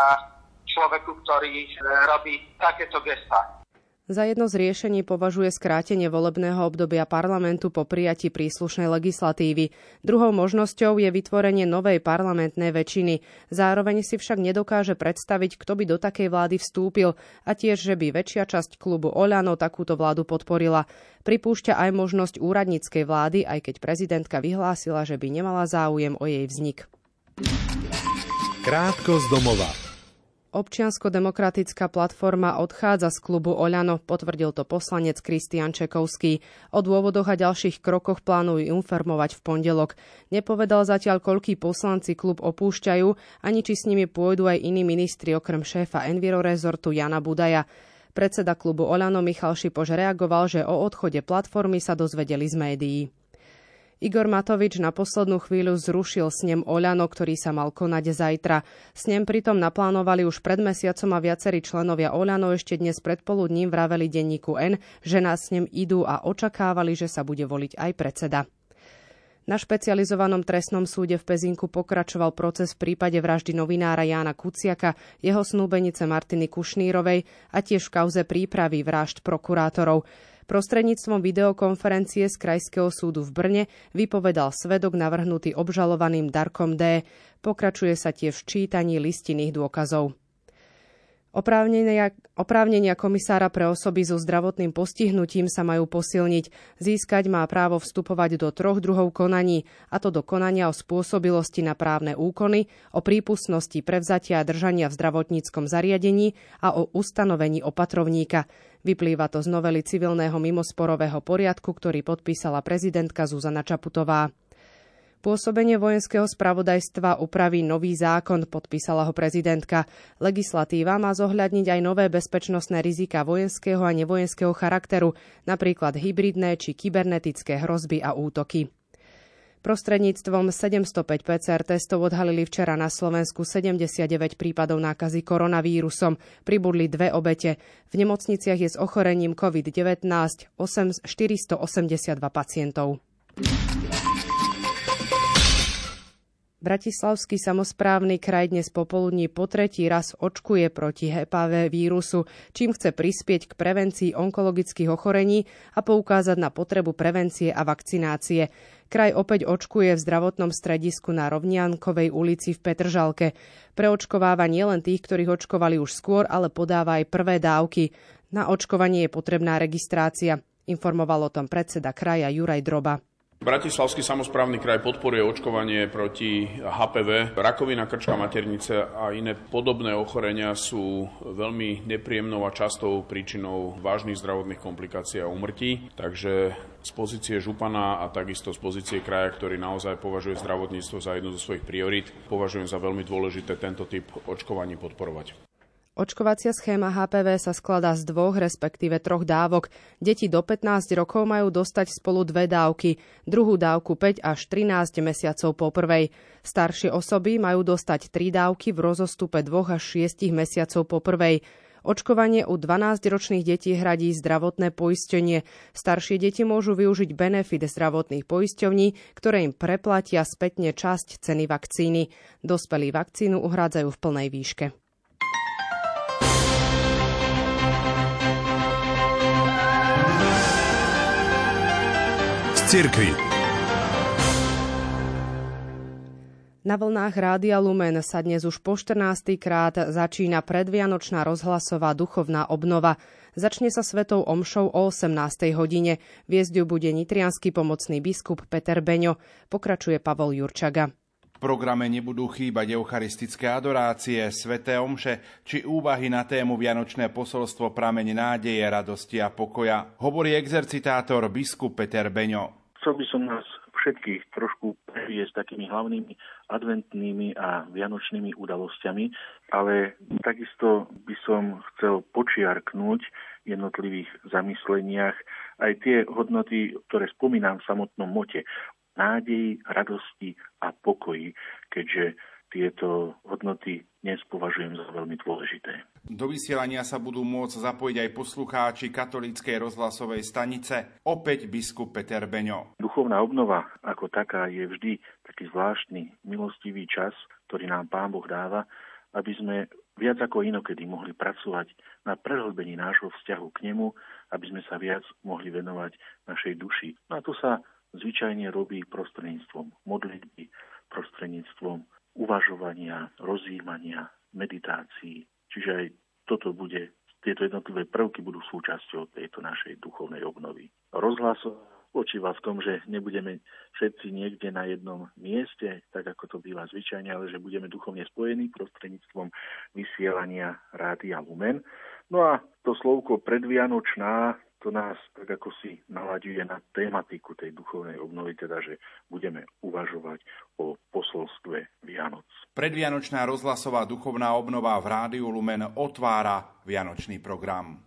človeku, 0.69 1.17
ktorý 1.25 1.81
robí 2.13 2.45
takéto 2.61 3.01
gesta. 3.01 3.57
Za 4.07 4.23
jedno 4.23 4.47
z 4.47 4.63
riešení 4.63 5.03
považuje 5.03 5.51
skrátenie 5.51 6.07
volebného 6.07 6.63
obdobia 6.63 7.03
parlamentu 7.11 7.75
po 7.75 7.83
prijati 7.83 8.31
príslušnej 8.31 8.87
legislatívy. 8.87 9.75
Druhou 10.07 10.31
možnosťou 10.31 11.03
je 11.03 11.11
vytvorenie 11.11 11.67
novej 11.67 11.99
parlamentnej 11.99 12.71
väčšiny. 12.71 13.27
Zároveň 13.51 14.07
si 14.07 14.15
však 14.15 14.39
nedokáže 14.39 14.95
predstaviť, 14.95 15.59
kto 15.59 15.73
by 15.75 15.85
do 15.91 15.97
takej 15.99 16.31
vlády 16.31 16.55
vstúpil 16.63 17.19
a 17.43 17.51
tiež, 17.59 17.83
že 17.83 17.99
by 17.99 18.15
väčšia 18.15 18.47
časť 18.47 18.79
klubu 18.79 19.11
Oľano 19.11 19.59
takúto 19.59 19.99
vládu 19.99 20.23
podporila. 20.23 20.87
Pripúšťa 21.27 21.75
aj 21.75 21.91
možnosť 21.91 22.35
úradníckej 22.39 23.03
vlády, 23.03 23.43
aj 23.43 23.59
keď 23.59 23.83
prezidentka 23.83 24.39
vyhlásila, 24.39 25.03
že 25.03 25.19
by 25.19 25.35
nemala 25.35 25.67
záujem 25.67 26.15
o 26.15 26.31
jej 26.31 26.47
vznik. 26.47 26.87
Krátko 28.63 29.19
z 29.19 29.27
domova. 29.35 29.86
Občiansko-demokratická 30.57 31.93
platforma 31.93 32.57
odchádza 32.57 33.13
z 33.13 33.21
klubu 33.21 33.53
Oľano, 33.53 34.01
potvrdil 34.01 34.57
to 34.57 34.65
poslanec 34.65 35.21
Kristian 35.21 35.77
Čekovský. 35.77 36.41
O 36.73 36.81
dôvodoch 36.81 37.29
a 37.29 37.37
ďalších 37.37 37.85
krokoch 37.85 38.25
plánujú 38.25 38.65
informovať 38.65 39.37
v 39.37 39.41
pondelok. 39.45 40.01
Nepovedal 40.33 40.89
zatiaľ, 40.89 41.21
koľký 41.21 41.61
poslanci 41.61 42.17
klub 42.17 42.41
opúšťajú, 42.41 43.09
ani 43.45 43.61
či 43.61 43.77
s 43.77 43.85
nimi 43.85 44.09
pôjdu 44.09 44.49
aj 44.49 44.65
iní 44.65 44.81
ministri 44.81 45.37
okrem 45.37 45.61
šéfa 45.61 46.09
Enviro 46.09 46.41
rezortu 46.41 46.89
Jana 46.89 47.21
Budaja. 47.21 47.69
Predseda 48.17 48.57
klubu 48.57 48.89
Oľano 48.89 49.21
Michal 49.21 49.53
Šipož 49.53 49.93
reagoval, 49.93 50.49
že 50.49 50.65
o 50.65 50.73
odchode 50.73 51.21
platformy 51.21 51.85
sa 51.85 51.93
dozvedeli 51.93 52.49
z 52.49 52.57
médií. 52.57 53.01
Igor 53.97 54.29
Matovič 54.29 54.77
na 54.77 54.93
poslednú 54.93 55.41
chvíľu 55.41 55.73
zrušil 55.81 56.29
snem 56.29 56.61
Oľano, 56.69 57.09
ktorý 57.09 57.33
sa 57.33 57.57
mal 57.57 57.73
konať 57.73 58.05
zajtra. 58.13 58.61
Snem 58.93 59.25
pritom 59.25 59.57
naplánovali 59.57 60.21
už 60.29 60.45
pred 60.45 60.61
mesiacom 60.61 61.17
a 61.17 61.25
viacerí 61.25 61.65
členovia 61.65 62.13
Oľano 62.13 62.53
ešte 62.53 62.77
dnes 62.77 63.01
predpoludním 63.01 63.73
vraveli 63.73 64.13
denníku 64.13 64.61
N, 64.61 64.77
že 65.01 65.25
na 65.25 65.33
snem 65.33 65.65
idú 65.73 66.05
a 66.05 66.29
očakávali, 66.29 66.93
že 66.93 67.09
sa 67.09 67.25
bude 67.25 67.49
voliť 67.49 67.73
aj 67.81 67.91
predseda. 67.97 68.45
Na 69.49 69.57
špecializovanom 69.57 70.45
trestnom 70.45 70.85
súde 70.85 71.17
v 71.17 71.25
Pezinku 71.33 71.71
pokračoval 71.71 72.37
proces 72.37 72.77
v 72.77 72.93
prípade 72.93 73.17
vraždy 73.17 73.57
novinára 73.57 74.05
Jána 74.05 74.37
Kuciaka, 74.37 74.93
jeho 75.25 75.41
snúbenice 75.41 76.05
Martiny 76.05 76.53
Kušnírovej 76.53 77.25
a 77.55 77.59
tiež 77.65 77.89
v 77.89 77.95
kauze 77.97 78.29
prípravy 78.29 78.85
vražd 78.85 79.25
prokurátorov. 79.25 80.05
Prostredníctvom 80.47 81.23
videokonferencie 81.23 82.31
z 82.31 82.37
Krajského 82.39 82.91
súdu 82.95 83.27
v 83.27 83.31
Brne 83.35 83.63
vypovedal 83.99 84.55
svedok 84.55 84.95
navrhnutý 84.95 85.59
obžalovaným 85.59 86.31
Darkom 86.31 86.79
D. 86.79 87.03
Pokračuje 87.43 87.99
sa 87.99 88.15
tiež 88.15 88.35
v 88.43 88.47
čítaní 88.47 89.03
listinných 89.03 89.55
dôkazov. 89.55 90.15
Oprávnenia, 91.37 92.17
oprávnenia 92.33 92.97
komisára 92.97 93.53
pre 93.53 93.69
osoby 93.69 94.09
so 94.09 94.17
zdravotným 94.17 94.73
postihnutím 94.73 95.53
sa 95.53 95.69
majú 95.69 95.85
posilniť. 95.85 96.49
Získať 96.81 97.29
má 97.29 97.45
právo 97.45 97.77
vstupovať 97.77 98.41
do 98.41 98.49
troch 98.57 98.81
druhov 98.81 99.13
konaní, 99.13 99.69
a 99.93 100.01
to 100.01 100.09
do 100.09 100.25
konania 100.25 100.73
o 100.73 100.73
spôsobilosti 100.73 101.61
na 101.61 101.77
právne 101.77 102.17
úkony, 102.17 102.73
o 102.97 103.05
prípustnosti 103.05 103.77
prevzatia 103.85 104.41
a 104.41 104.49
držania 104.49 104.89
v 104.89 104.97
zdravotníckom 104.97 105.69
zariadení 105.69 106.33
a 106.65 106.73
o 106.73 106.89
ustanovení 106.97 107.61
opatrovníka. 107.61 108.49
Vyplýva 108.81 109.29
to 109.29 109.45
z 109.45 109.53
novely 109.53 109.85
civilného 109.85 110.41
mimosporového 110.41 111.21
poriadku, 111.21 111.69
ktorý 111.69 112.01
podpísala 112.01 112.65
prezidentka 112.65 113.29
Zuzana 113.29 113.61
Čaputová. 113.61 114.33
Pôsobenie 115.25 115.81
vojenského 115.81 116.29
spravodajstva 116.29 117.19
upraví 117.19 117.65
nový 117.65 117.99
zákon, 117.99 118.47
podpísala 118.47 119.09
ho 119.09 119.13
prezidentka. 119.17 119.89
Legislatíva 120.23 120.97
má 121.03 121.11
zohľadniť 121.17 121.67
aj 121.67 121.81
nové 121.83 122.07
bezpečnostné 122.07 122.79
rizika 122.85 123.27
vojenského 123.27 123.83
a 123.83 123.91
nevojenského 123.91 124.55
charakteru, 124.55 125.19
napríklad 125.49 125.99
hybridné 125.99 126.55
či 126.61 126.79
kybernetické 126.79 127.59
hrozby 127.59 127.99
a 128.05 128.15
útoky. 128.15 128.71
Prostredníctvom 129.67 130.55
705 130.55 131.27
PCR 131.27 131.67
testov 131.67 132.07
odhalili 132.07 132.47
včera 132.47 132.79
na 132.79 132.87
Slovensku 132.87 133.43
79 133.43 134.39
prípadov 134.39 134.79
nákazy 134.79 135.27
koronavírusom. 135.27 136.15
Pribudli 136.47 136.87
dve 136.87 137.11
obete. 137.11 137.59
V 137.91 137.99
nemocniciach 137.99 138.63
je 138.63 138.71
s 138.71 138.79
ochorením 138.79 139.35
COVID-19 139.35 140.55
482 140.55 141.59
pacientov. 142.31 143.03
Bratislavský 146.67 147.39
samozprávny 147.39 148.19
kraj 148.19 148.51
dnes 148.51 148.75
popoludní 148.75 149.31
po 149.31 149.47
tretí 149.47 149.87
raz 149.87 150.19
očkuje 150.19 150.67
proti 150.75 151.07
HPV 151.15 151.71
vírusu, 151.71 152.27
čím 152.51 152.75
chce 152.75 152.91
prispieť 152.91 153.47
k 153.47 153.53
prevencii 153.55 154.19
onkologických 154.19 154.91
ochorení 154.91 155.47
a 155.79 155.87
poukázať 155.87 156.35
na 156.35 156.51
potrebu 156.51 156.91
prevencie 156.91 157.55
a 157.55 157.63
vakcinácie. 157.63 158.51
Kraj 158.91 159.15
opäť 159.15 159.47
očkuje 159.47 159.95
v 159.95 160.03
zdravotnom 160.11 160.51
stredisku 160.51 161.15
na 161.15 161.31
Rovniankovej 161.31 162.11
ulici 162.11 162.51
v 162.51 162.59
Petržalke. 162.59 163.39
Preočkováva 163.79 164.51
nielen 164.51 164.83
tých, 164.83 165.07
ktorých 165.07 165.39
očkovali 165.39 165.79
už 165.79 165.95
skôr, 165.95 166.27
ale 166.27 166.51
podáva 166.51 166.99
aj 166.99 167.07
prvé 167.07 167.39
dávky. 167.39 167.95
Na 168.35 168.51
očkovanie 168.51 169.07
je 169.07 169.15
potrebná 169.15 169.63
registrácia. 169.63 170.43
Informoval 170.67 171.31
o 171.31 171.35
tom 171.35 171.47
predseda 171.47 171.95
kraja 171.95 172.27
Juraj 172.27 172.67
Droba. 172.67 172.99
Bratislavský 173.47 174.03
samozprávny 174.03 174.59
kraj 174.59 174.83
podporuje 174.83 175.23
očkovanie 175.23 175.87
proti 175.87 176.51
HPV. 176.51 177.39
Rakovina 177.39 177.87
krčka 177.87 178.19
maternice 178.19 178.75
a 178.75 179.15
iné 179.15 179.39
podobné 179.39 179.95
ochorenia 179.95 180.51
sú 180.59 181.07
veľmi 181.23 181.87
nepríjemnou 181.87 182.43
a 182.43 182.51
častou 182.51 183.07
príčinou 183.07 183.79
vážnych 183.79 184.19
zdravotných 184.19 184.59
komplikácií 184.59 185.23
a 185.23 185.31
umrtí. 185.31 185.95
Takže 185.95 186.59
z 186.83 186.91
pozície 186.91 187.39
župana 187.39 188.03
a 188.03 188.11
takisto 188.11 188.51
z 188.51 188.59
pozície 188.59 188.99
kraja, 188.99 189.39
ktorý 189.39 189.63
naozaj 189.63 190.03
považuje 190.03 190.43
zdravotníctvo 190.43 190.99
za 190.99 191.15
jednu 191.15 191.31
zo 191.31 191.39
svojich 191.39 191.63
priorít, 191.63 192.11
považujem 192.27 192.67
za 192.67 192.83
veľmi 192.83 193.07
dôležité 193.07 193.55
tento 193.63 193.87
typ 193.87 194.11
očkovaní 194.27 194.75
podporovať. 194.75 195.56
Očkovacia 195.97 196.53
schéma 196.53 196.93
HPV 196.93 197.41
sa 197.41 197.57
skladá 197.57 197.97
z 197.97 198.05
dvoch, 198.05 198.37
respektíve 198.37 199.01
troch 199.01 199.25
dávok. 199.25 199.73
Deti 199.97 200.29
do 200.29 200.45
15 200.45 200.93
rokov 200.93 201.25
majú 201.25 201.49
dostať 201.49 201.89
spolu 201.89 202.21
dve 202.21 202.45
dávky, 202.45 203.01
druhú 203.25 203.57
dávku 203.57 203.97
5 203.97 204.21
až 204.21 204.45
13 204.45 205.01
mesiacov 205.01 205.57
po 205.57 205.73
prvej. 205.73 206.13
Staršie 206.45 206.93
osoby 206.93 207.41
majú 207.41 207.65
dostať 207.65 208.13
tri 208.13 208.29
dávky 208.29 208.77
v 208.77 208.93
rozostupe 208.93 209.41
2 209.41 209.73
až 209.73 210.05
6 210.13 210.29
mesiacov 210.37 210.85
po 210.85 211.01
prvej. 211.01 211.41
Očkovanie 211.81 212.45
u 212.45 212.61
12-ročných 212.61 213.49
detí 213.49 213.73
hradí 213.73 214.13
zdravotné 214.13 214.77
poistenie. 214.77 215.49
Staršie 215.73 216.21
deti 216.21 216.45
môžu 216.45 216.77
využiť 216.77 217.17
benefit 217.17 217.65
zdravotných 217.65 218.29
poisťovní, 218.29 219.17
ktoré 219.17 219.49
im 219.49 219.57
preplatia 219.57 220.29
spätne 220.29 220.77
časť 220.77 221.25
ceny 221.25 221.49
vakcíny. 221.49 222.13
Dospelí 222.45 222.93
vakcínu 222.93 223.41
uhrádzajú 223.41 223.89
v 223.89 223.97
plnej 223.97 224.29
výške. 224.29 224.77
Cirkvi. 232.67 233.15
Na 236.67 236.75
vlnách 236.75 237.15
Rádia 237.15 237.63
Lumen 237.63 238.03
sa 238.03 238.27
dnes 238.27 238.43
už 238.43 238.59
po 238.59 238.75
14. 238.75 239.39
krát 239.39 239.79
začína 239.79 240.43
predvianočná 240.43 241.23
rozhlasová 241.23 241.95
duchovná 241.95 242.51
obnova. 242.51 242.99
Začne 243.39 243.71
sa 243.71 243.87
svetou 243.87 244.27
omšou 244.27 244.67
o 244.75 244.91
18. 244.91 245.55
hodine. 245.55 246.03
Viesť 246.27 246.67
bude 246.67 246.91
nitrianský 246.91 247.55
pomocný 247.55 248.03
biskup 248.03 248.43
Peter 248.51 248.83
Beňo. 248.83 249.15
Pokračuje 249.47 250.03
Pavol 250.03 250.35
Jurčaga. 250.35 250.91
V 251.37 251.45
programe 251.45 251.85
nebudú 251.93 252.33
chýbať 252.33 252.81
eucharistické 252.81 253.53
adorácie, 253.53 254.25
sveté 254.33 254.81
omše 254.81 255.45
či 255.45 255.69
úvahy 255.69 256.09
na 256.09 256.25
tému 256.25 256.57
Vianočné 256.57 257.13
posolstvo 257.13 257.77
prameň 257.77 258.17
nádeje, 258.17 258.65
radosti 258.65 259.21
a 259.21 259.29
pokoja, 259.29 259.85
hovorí 260.01 260.33
exercitátor 260.33 261.29
biskup 261.29 261.77
Peter 261.77 262.09
Beňo. 262.09 262.73
Chcel 262.81 262.97
by 262.97 263.05
som 263.13 263.29
nás 263.29 263.45
všetkých 263.77 264.33
trošku 264.33 264.81
previesť 264.89 265.45
takými 265.45 265.69
hlavnými 265.69 266.17
adventnými 266.49 267.37
a 267.37 267.69
vianočnými 267.69 268.33
udalosťami, 268.41 269.05
ale 269.53 270.01
takisto 270.25 270.89
by 271.05 271.15
som 271.29 271.61
chcel 271.77 272.01
počiarknúť 272.17 273.01
v 273.45 273.47
jednotlivých 273.53 274.09
zamysleniach 274.33 275.15
aj 275.61 275.73
tie 275.85 276.09
hodnoty, 276.09 276.81
ktoré 276.89 277.13
spomínam 277.13 277.61
v 277.61 277.67
samotnom 277.69 278.09
mote 278.09 278.43
nádeji, 278.97 279.61
radosti 279.69 280.35
a 280.65 280.73
pokoji, 280.73 281.37
keďže 281.71 282.17
tieto 282.51 283.19
hodnoty 283.27 283.85
dnes 284.01 284.23
považujem 284.31 284.79
za 284.79 284.87
veľmi 284.95 285.19
dôležité. 285.19 285.83
Do 286.07 286.31
vysielania 286.31 286.87
sa 286.87 287.03
budú 287.03 287.27
môcť 287.27 287.59
zapojiť 287.59 287.97
aj 288.07 288.11
poslucháči 288.15 288.87
katolíckej 288.95 289.59
rozhlasovej 289.59 290.23
stanice, 290.23 291.03
opäť 291.03 291.51
biskup 291.51 291.91
Peter 291.91 292.23
Beňo. 292.31 292.79
Duchovná 292.79 293.19
obnova 293.19 293.67
ako 293.83 294.07
taká 294.07 294.47
je 294.47 294.63
vždy 294.71 294.93
taký 295.27 295.51
zvláštny, 295.51 296.15
milostivý 296.23 296.87
čas, 296.87 297.13
ktorý 297.51 297.67
nám 297.67 297.91
Pán 297.91 298.15
Boh 298.15 298.25
dáva, 298.25 298.65
aby 299.19 299.35
sme 299.35 299.67
viac 299.99 300.23
ako 300.23 300.47
inokedy 300.47 300.87
mohli 300.87 301.17
pracovať 301.17 301.73
na 302.07 302.15
prehlbení 302.15 302.79
nášho 302.79 303.11
vzťahu 303.11 303.47
k 303.51 303.73
nemu, 303.73 303.91
aby 304.31 304.45
sme 304.53 304.63
sa 304.71 304.79
viac 304.79 305.03
mohli 305.27 305.51
venovať 305.51 305.99
našej 306.31 306.55
duši. 306.63 306.95
No 307.11 307.19
a 307.19 307.25
to 307.25 307.35
sa 307.43 307.59
zvyčajne 307.95 308.51
robí 308.51 308.83
prostredníctvom 308.89 309.71
modlitby, 309.87 310.51
prostredníctvom 310.91 311.85
uvažovania, 312.17 313.13
rozjímania, 313.21 314.09
meditácií. 314.33 315.29
Čiže 315.53 315.71
aj 315.71 315.87
toto 316.27 316.51
bude, 316.57 316.97
tieto 317.23 317.47
jednotlivé 317.47 317.87
prvky 317.87 318.25
budú 318.25 318.43
súčasťou 318.51 319.15
tejto 319.15 319.45
našej 319.45 319.79
duchovnej 319.79 320.25
obnovy. 320.25 320.73
Rozhlas 320.91 321.39
spočíva 321.97 322.37
v 322.37 322.45
tom, 322.45 322.61
že 322.61 322.85
nebudeme 322.93 323.41
všetci 323.81 324.13
niekde 324.13 324.53
na 324.53 324.69
jednom 324.69 325.09
mieste, 325.17 325.81
tak 325.97 326.05
ako 326.05 326.29
to 326.29 326.37
býva 326.45 326.69
zvyčajne, 326.69 327.09
ale 327.09 327.33
že 327.33 327.41
budeme 327.41 327.73
duchovne 327.73 328.05
spojení 328.13 328.53
prostredníctvom 328.53 329.33
vysielania 329.73 330.61
Rádia 330.77 331.25
Lumen. 331.25 331.65
No 332.13 332.21
a 332.21 332.45
to 332.69 332.77
slovko 332.77 333.17
predvianočná 333.25 334.37
to 334.59 334.75
nás 334.75 334.99
tak 335.15 335.39
ako 335.39 335.53
si 335.63 335.79
nalaďuje 335.89 336.43
na 336.45 336.59
tematiku 336.75 337.39
tej 337.39 337.55
duchovnej 337.55 338.01
obnovy, 338.03 338.35
teda 338.35 338.59
že 338.61 338.83
budeme 339.07 339.47
uvažovať 339.63 340.21
o 340.59 340.75
posolstve 340.91 341.85
Vianoc. 341.87 342.27
Predvianočná 342.57 343.23
rozhlasová 343.29 343.87
duchovná 343.87 344.35
obnova 344.35 344.75
v 344.83 344.87
Rádiu 344.91 345.31
Lumen 345.31 345.63
otvára 345.77 346.65
Vianočný 346.67 347.23
program. 347.23 347.86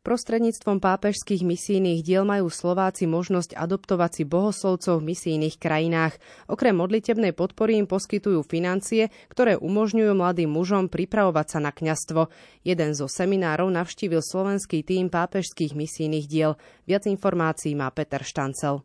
Prostredníctvom 0.00 0.80
pápežských 0.80 1.44
misijných 1.44 2.00
diel 2.00 2.24
majú 2.24 2.48
Slováci 2.48 3.04
možnosť 3.04 3.52
adoptovať 3.52 4.10
si 4.16 4.22
bohoslovcov 4.24 4.96
v 4.96 5.12
misijných 5.12 5.60
krajinách. 5.60 6.16
Okrem 6.48 6.72
modlitebnej 6.72 7.36
podpory 7.36 7.76
im 7.76 7.84
poskytujú 7.84 8.40
financie, 8.48 9.12
ktoré 9.28 9.60
umožňujú 9.60 10.16
mladým 10.16 10.48
mužom 10.48 10.88
pripravovať 10.88 11.46
sa 11.52 11.58
na 11.60 11.68
kňastvo. 11.68 12.32
Jeden 12.64 12.96
zo 12.96 13.12
seminárov 13.12 13.68
navštívil 13.68 14.24
slovenský 14.24 14.80
tým 14.88 15.12
pápežských 15.12 15.76
misijných 15.76 16.24
diel. 16.24 16.56
Viac 16.88 17.04
informácií 17.04 17.76
má 17.76 17.92
Peter 17.92 18.24
Štancel. 18.24 18.80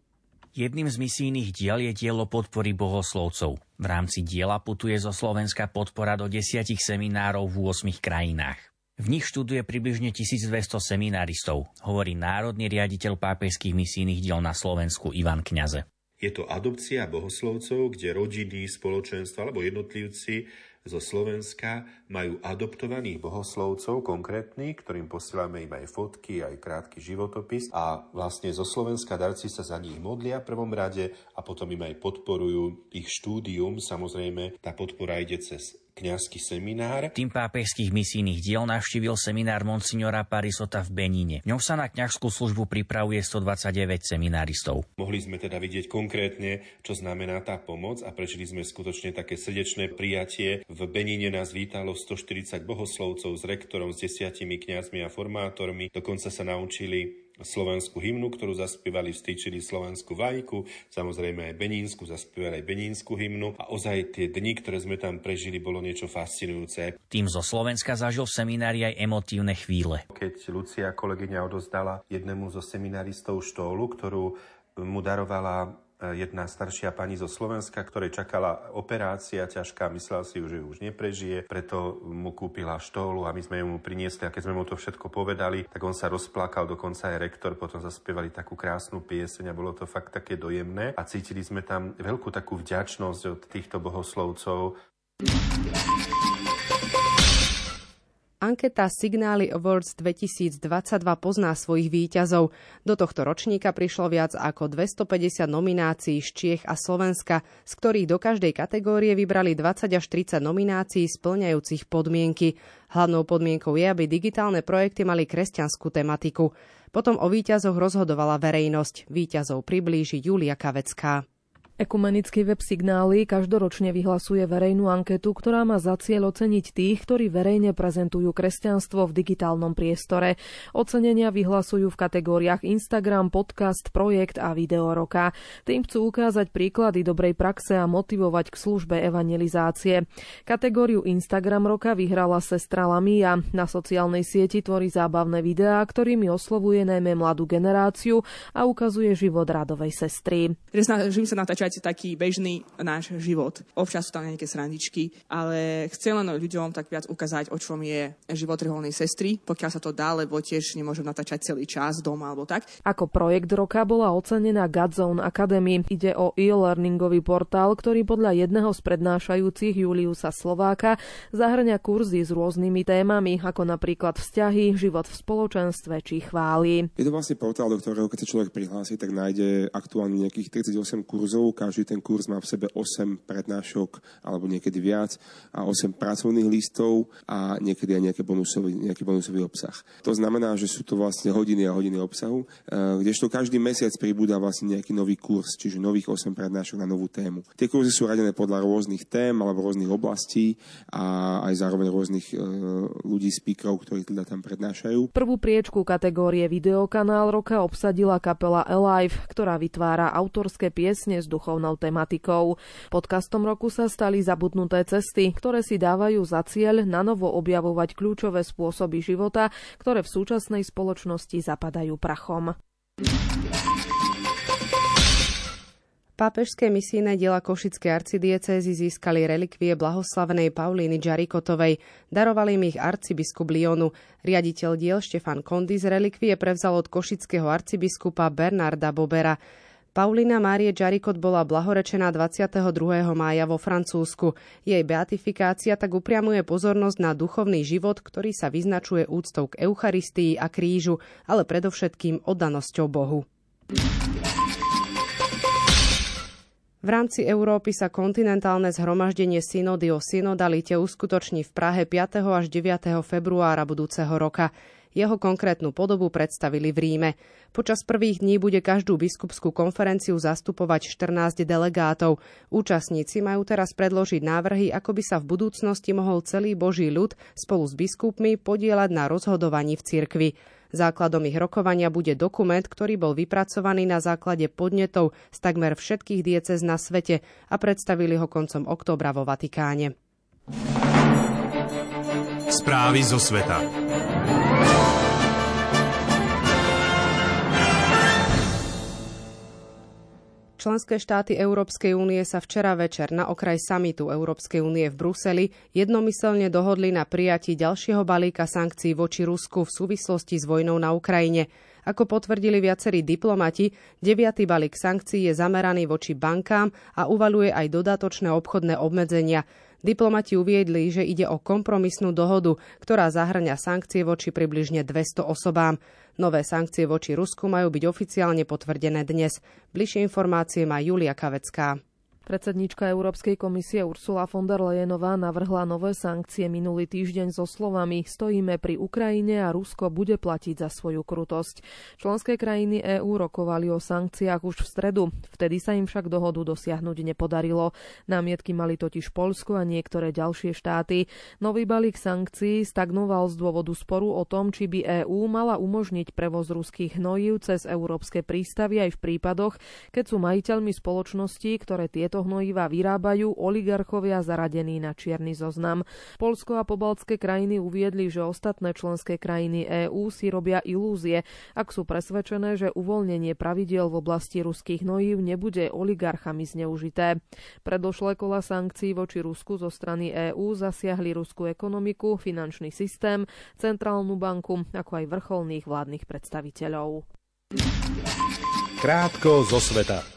Jedným 0.52 0.92
z 0.92 1.00
misijných 1.00 1.56
diel 1.56 1.80
je 1.80 1.96
dielo 1.96 2.28
podpory 2.28 2.76
bohoslovcov. 2.76 3.56
V 3.80 3.86
rámci 3.88 4.20
diela 4.20 4.60
putuje 4.60 5.00
zo 5.00 5.16
Slovenska 5.16 5.72
podpora 5.72 6.20
do 6.20 6.28
desiatich 6.28 6.84
seminárov 6.84 7.48
v 7.48 7.72
8 7.72 8.04
krajinách. 8.04 8.75
V 8.96 9.12
nich 9.12 9.28
študuje 9.28 9.60
približne 9.68 10.16
1200 10.16 10.80
semináristov, 10.80 11.68
hovorí 11.84 12.16
národný 12.16 12.72
riaditeľ 12.72 13.20
pápežských 13.20 13.76
misijných 13.76 14.24
diel 14.24 14.40
na 14.40 14.56
Slovensku 14.56 15.12
Ivan 15.12 15.44
Kňaze. 15.44 15.84
Je 16.16 16.32
to 16.32 16.48
adopcia 16.48 17.04
bohoslovcov, 17.04 17.92
kde 17.92 18.16
rodiny, 18.16 18.64
spoločenstva 18.72 19.52
alebo 19.52 19.68
jednotlivci 19.68 20.48
zo 20.88 21.04
Slovenska 21.04 21.84
majú 22.08 22.40
adoptovaných 22.40 23.20
bohoslovcov 23.20 24.00
konkrétnych, 24.00 24.80
ktorým 24.80 25.12
posielame 25.12 25.68
im 25.68 25.76
aj 25.76 25.92
fotky, 25.92 26.46
aj 26.46 26.56
krátky 26.62 27.04
životopis 27.04 27.74
a 27.76 28.06
vlastne 28.16 28.54
zo 28.56 28.64
Slovenska 28.64 29.20
darci 29.20 29.52
sa 29.52 29.68
za 29.68 29.76
nich 29.76 30.00
modlia 30.00 30.40
v 30.40 30.56
prvom 30.56 30.72
rade 30.72 31.12
a 31.36 31.44
potom 31.44 31.68
im 31.74 31.84
aj 31.84 32.00
podporujú 32.00 32.96
ich 32.96 33.12
štúdium. 33.12 33.82
Samozrejme, 33.82 34.62
tá 34.64 34.72
podpora 34.72 35.20
ide 35.20 35.42
cez 35.42 35.76
kňazský 35.96 36.44
seminár. 36.44 37.08
Tým 37.16 37.32
pápežských 37.32 37.96
misijných 37.96 38.44
diel 38.44 38.68
navštívil 38.68 39.16
seminár 39.16 39.64
monsignora 39.64 40.28
Parisota 40.28 40.84
v 40.84 40.92
Beníne. 40.92 41.38
V 41.48 41.56
ňom 41.56 41.64
sa 41.64 41.80
na 41.80 41.88
kňazskú 41.88 42.28
službu 42.28 42.68
pripravuje 42.68 43.24
129 43.24 44.04
semináristov. 44.04 44.84
Mohli 45.00 45.20
sme 45.24 45.40
teda 45.40 45.56
vidieť 45.56 45.88
konkrétne, 45.88 46.68
čo 46.84 46.94
znamená 47.00 47.40
tá 47.42 47.56
pomoc 47.56 48.04
a 48.04 48.12
prežili 48.12 48.44
sme 48.44 48.68
skutočne 48.68 49.16
také 49.16 49.40
srdečné 49.40 49.96
prijatie. 49.96 50.68
V 50.68 50.82
Beníne 50.86 51.32
nás 51.32 51.56
vítalo 51.56 51.96
140 51.96 52.60
bohoslovcov 52.68 53.32
s 53.32 53.44
rektorom, 53.48 53.96
s 53.96 54.04
desiatimi 54.04 54.60
kňazmi 54.60 55.00
a 55.00 55.10
formátormi. 55.10 55.88
Dokonca 55.96 56.28
sa 56.28 56.44
naučili 56.44 57.25
slovenskú 57.42 58.00
hymnu, 58.00 58.32
ktorú 58.32 58.56
zaspievali, 58.56 59.12
vstýčili 59.12 59.60
slovenskú 59.60 60.16
vajku, 60.16 60.64
samozrejme 60.94 61.52
aj 61.52 61.56
Benínsku, 61.60 62.08
zaspievali 62.08 62.62
aj 62.62 62.68
Benínsku 62.68 63.12
hymnu 63.16 63.60
a 63.60 63.72
ozaj 63.74 64.16
tie 64.16 64.32
dni, 64.32 64.56
ktoré 64.60 64.80
sme 64.80 64.96
tam 64.96 65.20
prežili, 65.20 65.60
bolo 65.60 65.84
niečo 65.84 66.08
fascinujúce. 66.08 66.96
Tým 67.12 67.28
zo 67.28 67.44
Slovenska 67.44 68.00
zažil 68.00 68.24
v 68.24 68.36
seminári 68.36 68.80
aj 68.88 69.00
emotívne 69.00 69.56
chvíle. 69.58 70.08
Keď 70.16 70.36
Lucia 70.56 70.88
kolegyňa 70.96 71.40
odozdala 71.44 72.04
jednému 72.08 72.48
zo 72.54 72.64
seminaristov 72.64 73.44
štólu, 73.44 73.92
ktorú 73.92 74.26
mu 74.84 75.00
darovala 75.00 75.85
jedna 76.02 76.46
staršia 76.46 76.92
pani 76.92 77.16
zo 77.16 77.32
Slovenska, 77.32 77.80
ktorej 77.80 78.12
čakala 78.12 78.72
operácia 78.76 79.48
ťažká, 79.48 79.88
myslela 79.96 80.28
si, 80.28 80.44
že 80.44 80.60
už 80.60 80.84
neprežije, 80.84 81.48
preto 81.48 82.04
mu 82.04 82.36
kúpila 82.36 82.76
štólu 82.78 83.24
a 83.24 83.32
my 83.32 83.42
sme 83.42 83.64
mu 83.64 83.80
priniesli 83.80 84.28
a 84.28 84.34
keď 84.34 84.42
sme 84.50 84.58
mu 84.60 84.64
to 84.68 84.76
všetko 84.76 85.08
povedali, 85.08 85.64
tak 85.72 85.82
on 85.84 85.96
sa 85.96 86.12
rozplakal, 86.12 86.68
dokonca 86.68 87.16
aj 87.16 87.22
rektor, 87.22 87.56
potom 87.56 87.80
zaspievali 87.80 88.30
takú 88.30 88.60
krásnu 88.60 89.00
pieseň 89.00 89.52
a 89.52 89.58
bolo 89.58 89.72
to 89.72 89.88
fakt 89.88 90.12
také 90.12 90.36
dojemné 90.36 90.92
a 91.00 91.02
cítili 91.08 91.40
sme 91.40 91.64
tam 91.64 91.96
veľkú 91.96 92.28
takú 92.28 92.60
vďačnosť 92.60 93.22
od 93.32 93.42
týchto 93.48 93.80
bohoslovcov. 93.80 94.76
Anketa 98.44 98.92
Signály 98.92 99.48
Awards 99.48 99.96
2022 99.96 100.60
pozná 101.24 101.56
svojich 101.56 101.88
výťazov. 101.88 102.52
Do 102.84 102.94
tohto 103.00 103.24
ročníka 103.24 103.72
prišlo 103.72 104.12
viac 104.12 104.36
ako 104.36 104.68
250 104.68 105.48
nominácií 105.48 106.20
z 106.20 106.30
Čiech 106.36 106.64
a 106.68 106.76
Slovenska, 106.76 107.48
z 107.64 107.72
ktorých 107.80 108.12
do 108.12 108.20
každej 108.20 108.52
kategórie 108.52 109.16
vybrali 109.16 109.56
20 109.56 109.88
až 109.88 110.06
30 110.12 110.44
nominácií 110.44 111.08
splňajúcich 111.08 111.88
podmienky. 111.88 112.60
Hlavnou 112.92 113.24
podmienkou 113.24 113.80
je, 113.80 113.88
aby 113.88 114.04
digitálne 114.04 114.60
projekty 114.60 115.08
mali 115.08 115.24
kresťanskú 115.24 115.88
tematiku. 115.96 116.52
Potom 116.92 117.16
o 117.16 117.28
výťazoch 117.32 117.76
rozhodovala 117.76 118.36
verejnosť. 118.40 119.08
Výťazov 119.12 119.64
priblíži 119.64 120.20
Julia 120.20 120.60
Kavecká. 120.60 121.24
Ekumenický 121.76 122.48
web 122.48 122.64
Signály 122.64 123.28
každoročne 123.28 123.92
vyhlasuje 123.92 124.48
verejnú 124.48 124.88
anketu, 124.88 125.36
ktorá 125.36 125.68
má 125.68 125.76
za 125.76 126.00
cieľ 126.00 126.32
oceniť 126.32 126.72
tých, 126.72 127.04
ktorí 127.04 127.28
verejne 127.28 127.76
prezentujú 127.76 128.32
kresťanstvo 128.32 129.12
v 129.12 129.16
digitálnom 129.20 129.76
priestore. 129.76 130.40
Ocenenia 130.72 131.36
vyhlasujú 131.36 131.92
v 131.92 132.00
kategóriách 132.00 132.64
Instagram, 132.64 133.28
podcast, 133.28 133.92
projekt 133.92 134.40
a 134.40 134.56
video 134.56 134.96
roka. 134.96 135.36
Tým 135.68 135.84
chcú 135.84 136.16
ukázať 136.16 136.56
príklady 136.56 137.04
dobrej 137.04 137.36
praxe 137.36 137.76
a 137.76 137.84
motivovať 137.92 138.56
k 138.56 138.56
službe 138.56 138.96
evangelizácie. 138.96 140.08
Kategóriu 140.48 141.04
Instagram 141.04 141.68
roka 141.68 141.92
vyhrala 141.92 142.40
sestra 142.40 142.88
Lamia. 142.88 143.36
Na 143.52 143.68
sociálnej 143.68 144.24
sieti 144.24 144.64
tvorí 144.64 144.88
zábavné 144.88 145.44
videá, 145.44 145.84
ktorými 145.84 146.32
oslovuje 146.32 146.88
najmä 146.88 147.20
mladú 147.20 147.44
generáciu 147.44 148.24
a 148.56 148.64
ukazuje 148.64 149.12
život 149.12 149.52
radovej 149.52 149.92
sestry. 149.92 150.56
Snažím 150.72 151.28
sa 151.28 151.44
natáčať 151.44 151.65
natáčať 151.66 151.82
taký 151.82 152.14
bežný 152.14 152.62
náš 152.78 153.18
život. 153.18 153.66
Občas 153.74 154.06
sú 154.06 154.14
tam 154.14 154.30
nejaké 154.30 154.46
srandičky, 154.46 155.10
ale 155.26 155.90
chcem 155.90 156.14
len 156.14 156.30
ľuďom 156.38 156.70
tak 156.70 156.94
viac 156.94 157.10
ukázať, 157.10 157.50
o 157.50 157.58
čom 157.58 157.82
je 157.82 158.14
život 158.38 158.62
reholnej 158.62 158.94
sestry, 158.94 159.42
pokiaľ 159.42 159.70
sa 159.74 159.82
to 159.82 159.90
dá, 159.90 160.14
lebo 160.14 160.38
tiež 160.38 160.78
nemôžem 160.78 161.02
natáčať 161.02 161.42
celý 161.42 161.66
čas 161.66 162.06
doma 162.06 162.30
alebo 162.30 162.46
tak. 162.46 162.70
Ako 162.86 163.10
projekt 163.10 163.50
roka 163.58 163.82
bola 163.82 164.14
ocenená 164.14 164.70
Godzone 164.70 165.26
Academy. 165.26 165.82
Ide 165.90 166.14
o 166.14 166.38
e-learningový 166.38 167.26
portál, 167.26 167.74
ktorý 167.74 168.06
podľa 168.06 168.46
jedného 168.46 168.70
z 168.70 168.80
prednášajúcich 168.86 169.74
Juliusa 169.82 170.30
Slováka 170.30 171.02
zahrňa 171.34 171.82
kurzy 171.82 172.22
s 172.22 172.30
rôznymi 172.30 172.86
témami, 172.86 173.42
ako 173.42 173.66
napríklad 173.66 174.22
vzťahy, 174.22 174.78
život 174.78 175.10
v 175.10 175.16
spoločenstve 175.18 175.96
či 176.06 176.22
chvály. 176.22 176.94
Je 176.94 177.08
to 177.08 177.10
vlastne 177.10 177.40
portál, 177.42 177.74
do 177.74 177.82
ktorého 177.82 178.06
keď 178.06 178.22
sa 178.22 178.28
človek 178.30 178.54
prihlási, 178.54 179.00
tak 179.02 179.10
nájde 179.16 179.74
aktuálne 179.74 180.22
nejakých 180.22 180.62
38 180.62 181.02
kurzov, 181.08 181.55
každý 181.56 181.88
ten 181.88 182.04
kurz 182.04 182.28
má 182.28 182.38
v 182.44 182.46
sebe 182.46 182.68
8 182.76 183.24
prednášok 183.24 184.04
alebo 184.22 184.46
niekedy 184.46 184.78
viac 184.84 185.16
a 185.56 185.64
8 185.64 185.96
pracovných 185.96 186.46
listov 186.52 187.08
a 187.26 187.56
niekedy 187.64 187.96
aj 187.96 188.02
nejaký 188.12 188.22
bonusový, 188.28 188.76
nejaký 188.92 189.08
bonusový 189.08 189.48
obsah. 189.48 189.74
To 190.04 190.12
znamená, 190.12 190.60
že 190.60 190.68
sú 190.68 190.84
to 190.84 191.00
vlastne 191.00 191.32
hodiny 191.32 191.64
a 191.66 191.72
hodiny 191.72 191.98
obsahu, 191.98 192.44
eh, 192.44 193.00
kdežto 193.00 193.32
každý 193.32 193.58
mesiac 193.58 193.96
pribúda 193.96 194.36
vlastne 194.36 194.76
nejaký 194.76 194.92
nový 194.92 195.16
kurz, 195.16 195.56
čiže 195.56 195.80
nových 195.80 196.12
8 196.12 196.36
prednášok 196.36 196.84
na 196.84 196.88
novú 196.90 197.08
tému. 197.08 197.42
Tie 197.56 197.72
kurzy 197.72 197.90
sú 197.90 198.06
radené 198.06 198.36
podľa 198.36 198.62
rôznych 198.62 199.08
tém 199.08 199.34
alebo 199.40 199.64
rôznych 199.64 199.88
oblastí 199.88 200.60
a 200.92 201.40
aj 201.48 201.54
zároveň 201.64 201.88
rôznych 201.88 202.28
eh, 202.36 202.40
ľudí, 203.08 203.32
speakerov, 203.32 203.88
ktorí 203.88 204.04
teda 204.04 204.28
tam 204.28 204.44
prednášajú. 204.44 205.16
Prvú 205.16 205.36
priečku 205.40 205.82
kategórie 205.88 206.46
Videokanál 206.52 207.32
roka 207.32 207.62
obsadila 207.62 208.20
kapela 208.20 208.66
Alive, 208.66 209.16
ktorá 209.32 209.56
vytvára 209.62 210.12
autorské 210.12 210.74
piesne 210.74 211.22
z 211.22 211.28
duchovnou 211.46 211.78
tematikou. 211.78 212.58
Podcastom 212.90 213.46
roku 213.46 213.70
sa 213.70 213.86
stali 213.86 214.26
zabudnuté 214.26 214.82
cesty, 214.82 215.30
ktoré 215.30 215.62
si 215.62 215.78
dávajú 215.78 216.26
za 216.26 216.42
cieľ 216.42 216.82
na 216.90 217.06
novo 217.06 217.30
objavovať 217.38 217.94
kľúčové 217.94 218.42
spôsoby 218.42 219.06
života, 219.06 219.54
ktoré 219.78 220.02
v 220.02 220.10
súčasnej 220.10 220.66
spoločnosti 220.66 221.38
zapadajú 221.38 222.02
prachom. 222.02 222.58
Pápežské 226.16 226.72
misijné 226.72 227.20
diela 227.20 227.44
Košickej 227.44 227.92
arcidiecézy 227.92 228.72
získali 228.88 229.28
relikvie 229.28 229.76
blahoslavenej 229.76 230.56
Paulíny 230.56 230.96
Džarikotovej. 230.96 231.76
Darovali 232.08 232.56
im 232.56 232.72
ich 232.72 232.80
arcibiskup 232.80 233.52
Lyonu. 233.52 233.92
Riaditeľ 234.24 234.72
diel 234.80 235.04
Štefan 235.04 235.44
Kondy 235.44 235.76
z 235.76 235.92
relikvie 235.92 236.40
prevzal 236.40 236.80
od 236.80 236.88
košického 236.88 237.52
arcibiskupa 237.52 238.32
Bernarda 238.32 238.96
Bobera. 238.96 239.36
Paulina 239.96 240.44
Márie 240.44 240.76
Jarikot 240.76 241.16
bola 241.16 241.48
blahorečená 241.48 242.12
22. 242.12 243.16
mája 243.16 243.48
vo 243.48 243.56
Francúzsku. 243.56 244.36
Jej 244.68 244.84
beatifikácia 244.84 245.80
tak 245.80 245.96
upriamuje 245.96 246.44
pozornosť 246.44 246.98
na 247.00 247.16
duchovný 247.16 247.64
život, 247.64 248.04
ktorý 248.04 248.36
sa 248.36 248.52
vyznačuje 248.52 249.08
úctou 249.08 249.48
k 249.48 249.64
Eucharistii 249.64 250.36
a 250.36 250.52
krížu, 250.52 251.00
ale 251.24 251.48
predovšetkým 251.48 252.28
oddanosťou 252.28 252.92
Bohu. 252.92 253.24
V 256.84 256.90
rámci 256.92 257.24
Európy 257.24 257.72
sa 257.72 257.88
kontinentálne 257.88 258.76
zhromaždenie 258.76 259.40
synody 259.40 259.96
o 259.96 260.04
synodalite 260.04 260.76
uskutoční 260.76 261.48
v 261.48 261.52
Prahe 261.56 261.88
5. 261.88 262.20
až 262.36 262.52
9. 262.52 263.00
februára 263.00 263.64
budúceho 263.64 264.12
roka. 264.20 264.52
Jeho 264.96 265.20
konkrétnu 265.20 265.76
podobu 265.76 266.08
predstavili 266.08 266.72
v 266.72 266.80
Ríme. 266.80 267.10
Počas 267.52 267.84
prvých 267.84 268.24
dní 268.24 268.40
bude 268.40 268.64
každú 268.64 268.96
biskupskú 268.96 269.52
konferenciu 269.52 270.16
zastupovať 270.16 270.88
14 270.88 271.44
delegátov. 271.44 272.24
Účastníci 272.48 273.20
majú 273.20 273.44
teraz 273.44 273.76
predložiť 273.76 274.24
návrhy, 274.24 274.72
ako 274.72 274.96
by 274.96 275.04
sa 275.04 275.20
v 275.20 275.36
budúcnosti 275.36 275.92
mohol 275.92 276.24
celý 276.24 276.56
Boží 276.56 276.88
ľud 276.88 277.12
spolu 277.36 277.68
s 277.68 277.76
biskupmi 277.76 278.40
podielať 278.40 278.90
na 278.96 279.12
rozhodovaní 279.12 279.76
v 279.76 279.84
cirkvi. 279.84 280.30
Základom 280.72 281.28
ich 281.28 281.36
rokovania 281.36 281.92
bude 281.92 282.16
dokument, 282.16 282.64
ktorý 282.64 282.96
bol 282.96 283.12
vypracovaný 283.16 283.84
na 283.84 284.00
základe 284.00 284.48
podnetov 284.48 285.12
z 285.32 285.38
takmer 285.44 285.76
všetkých 285.76 286.24
diecez 286.24 286.64
na 286.64 286.80
svete 286.80 287.20
a 287.52 287.56
predstavili 287.60 288.16
ho 288.16 288.32
koncom 288.32 288.64
októbra 288.64 289.12
vo 289.12 289.28
Vatikáne. 289.28 289.96
Správy 292.48 293.02
zo 293.04 293.20
sveta. 293.20 293.58
Členské 300.66 300.98
štáty 300.98 301.38
Európskej 301.38 301.94
únie 301.94 302.26
sa 302.26 302.42
včera 302.42 302.74
večer 302.74 303.14
na 303.14 303.30
okraj 303.30 303.62
samitu 303.62 304.10
Európskej 304.10 304.66
únie 304.66 304.90
v 304.90 304.98
Bruseli 304.98 305.46
jednomyselne 305.78 306.50
dohodli 306.50 306.90
na 306.90 307.06
prijatí 307.06 307.54
ďalšieho 307.54 308.02
balíka 308.02 308.50
sankcií 308.50 308.98
voči 308.98 309.30
Rusku 309.30 309.62
v 309.62 309.70
súvislosti 309.70 310.42
s 310.42 310.50
vojnou 310.50 310.74
na 310.82 310.90
Ukrajine. 310.90 311.54
Ako 311.86 312.10
potvrdili 312.10 312.58
viacerí 312.66 313.06
diplomati, 313.06 313.70
deviatý 314.02 314.50
balík 314.50 314.74
sankcií 314.74 315.30
je 315.30 315.38
zameraný 315.38 315.86
voči 315.86 316.18
bankám 316.18 316.74
a 316.98 317.06
uvaluje 317.14 317.54
aj 317.54 317.70
dodatočné 317.70 318.34
obchodné 318.34 318.74
obmedzenia. 318.82 319.46
Diplomati 319.86 320.34
uviedli, 320.34 320.90
že 320.90 321.06
ide 321.06 321.30
o 321.30 321.38
kompromisnú 321.38 322.10
dohodu, 322.10 322.58
ktorá 322.82 323.14
zahrňa 323.14 323.54
sankcie 323.54 324.02
voči 324.02 324.34
približne 324.34 324.82
200 324.82 325.22
osobám. 325.22 325.78
Nové 326.18 326.42
sankcie 326.42 326.90
voči 326.90 327.14
Rusku 327.14 327.46
majú 327.46 327.70
byť 327.70 327.84
oficiálne 327.86 328.50
potvrdené 328.50 329.06
dnes. 329.06 329.38
Bližšie 329.78 330.02
informácie 330.02 330.66
má 330.66 330.82
Julia 330.82 331.14
Kavecká. 331.14 331.78
Predsednička 332.26 332.90
Európskej 332.90 333.38
komisie 333.38 333.86
Ursula 333.86 334.26
von 334.26 334.50
der 334.50 334.58
Leyenová 334.58 335.14
navrhla 335.14 335.62
nové 335.62 335.94
sankcie 335.94 336.50
minulý 336.50 336.90
týždeň 336.90 337.30
so 337.30 337.46
slovami 337.46 338.02
Stojíme 338.02 338.58
pri 338.58 338.82
Ukrajine 338.82 339.46
a 339.46 339.54
Rusko 339.54 339.94
bude 339.94 340.18
platiť 340.18 340.58
za 340.58 340.74
svoju 340.74 341.06
krutosť. 341.06 341.62
Členské 342.02 342.34
krajiny 342.34 342.82
EÚ 342.82 343.22
rokovali 343.22 343.70
o 343.70 343.78
sankciách 343.78 344.42
už 344.42 344.66
v 344.66 344.68
stredu. 344.74 345.04
Vtedy 345.38 345.62
sa 345.62 345.78
im 345.78 345.86
však 345.86 346.10
dohodu 346.10 346.42
dosiahnuť 346.42 346.98
nepodarilo. 347.14 347.78
Námietky 348.10 348.58
mali 348.58 348.74
totiž 348.74 349.14
Polsko 349.14 349.62
a 349.62 349.62
niektoré 349.62 350.10
ďalšie 350.10 350.58
štáty. 350.58 351.06
Nový 351.46 351.70
balík 351.70 351.94
sankcií 351.94 352.66
stagnoval 352.66 353.30
z 353.30 353.38
dôvodu 353.38 353.70
sporu 353.78 354.18
o 354.18 354.26
tom, 354.26 354.50
či 354.50 354.66
by 354.66 355.06
EÚ 355.06 355.30
mala 355.30 355.62
umožniť 355.62 356.18
prevoz 356.18 356.50
ruských 356.50 356.98
hnojív 356.98 357.46
cez 357.46 357.70
európske 357.70 358.26
prístavy 358.26 358.82
aj 358.82 358.98
v 358.98 359.02
prípadoch, 359.14 359.62
keď 359.94 360.10
sú 360.10 360.18
majiteľmi 360.18 360.74
spoločností, 360.74 361.54
ktoré 361.62 361.86
tieto 361.86 362.15
tieto 362.16 362.32
hnojiva 362.32 362.72
vyrábajú 362.72 363.36
oligarchovia 363.36 364.24
zaradení 364.24 364.80
na 364.80 364.96
čierny 364.96 365.36
zoznam. 365.36 365.84
Polsko 366.16 366.56
a 366.56 366.64
pobaltské 366.64 367.20
krajiny 367.20 367.60
uviedli, 367.60 368.08
že 368.08 368.24
ostatné 368.24 368.72
členské 368.72 369.20
krajiny 369.20 369.68
EÚ 369.92 370.08
si 370.16 370.32
robia 370.32 370.64
ilúzie, 370.64 371.28
ak 371.60 371.76
sú 371.76 371.84
presvedčené, 371.84 372.56
že 372.56 372.72
uvoľnenie 372.72 373.36
pravidiel 373.36 373.92
v 373.92 374.00
oblasti 374.00 374.40
ruských 374.40 374.88
hnojív 374.88 375.20
nebude 375.20 375.68
oligarchami 375.68 376.48
zneužité. 376.48 377.20
Predošlé 377.68 378.16
kola 378.16 378.40
sankcií 378.40 378.96
voči 378.96 379.20
Rusku 379.20 379.60
zo 379.60 379.68
strany 379.68 380.16
EÚ 380.32 380.56
zasiahli 380.56 381.12
ruskú 381.12 381.52
ekonomiku, 381.52 382.16
finančný 382.16 382.72
systém, 382.72 383.28
centrálnu 383.60 384.16
banku, 384.16 384.64
ako 384.72 385.04
aj 385.04 385.06
vrcholných 385.12 385.68
vládnych 385.68 386.08
predstaviteľov. 386.08 387.04
Krátko 388.80 389.44
zo 389.52 389.60
sveta. 389.60 390.15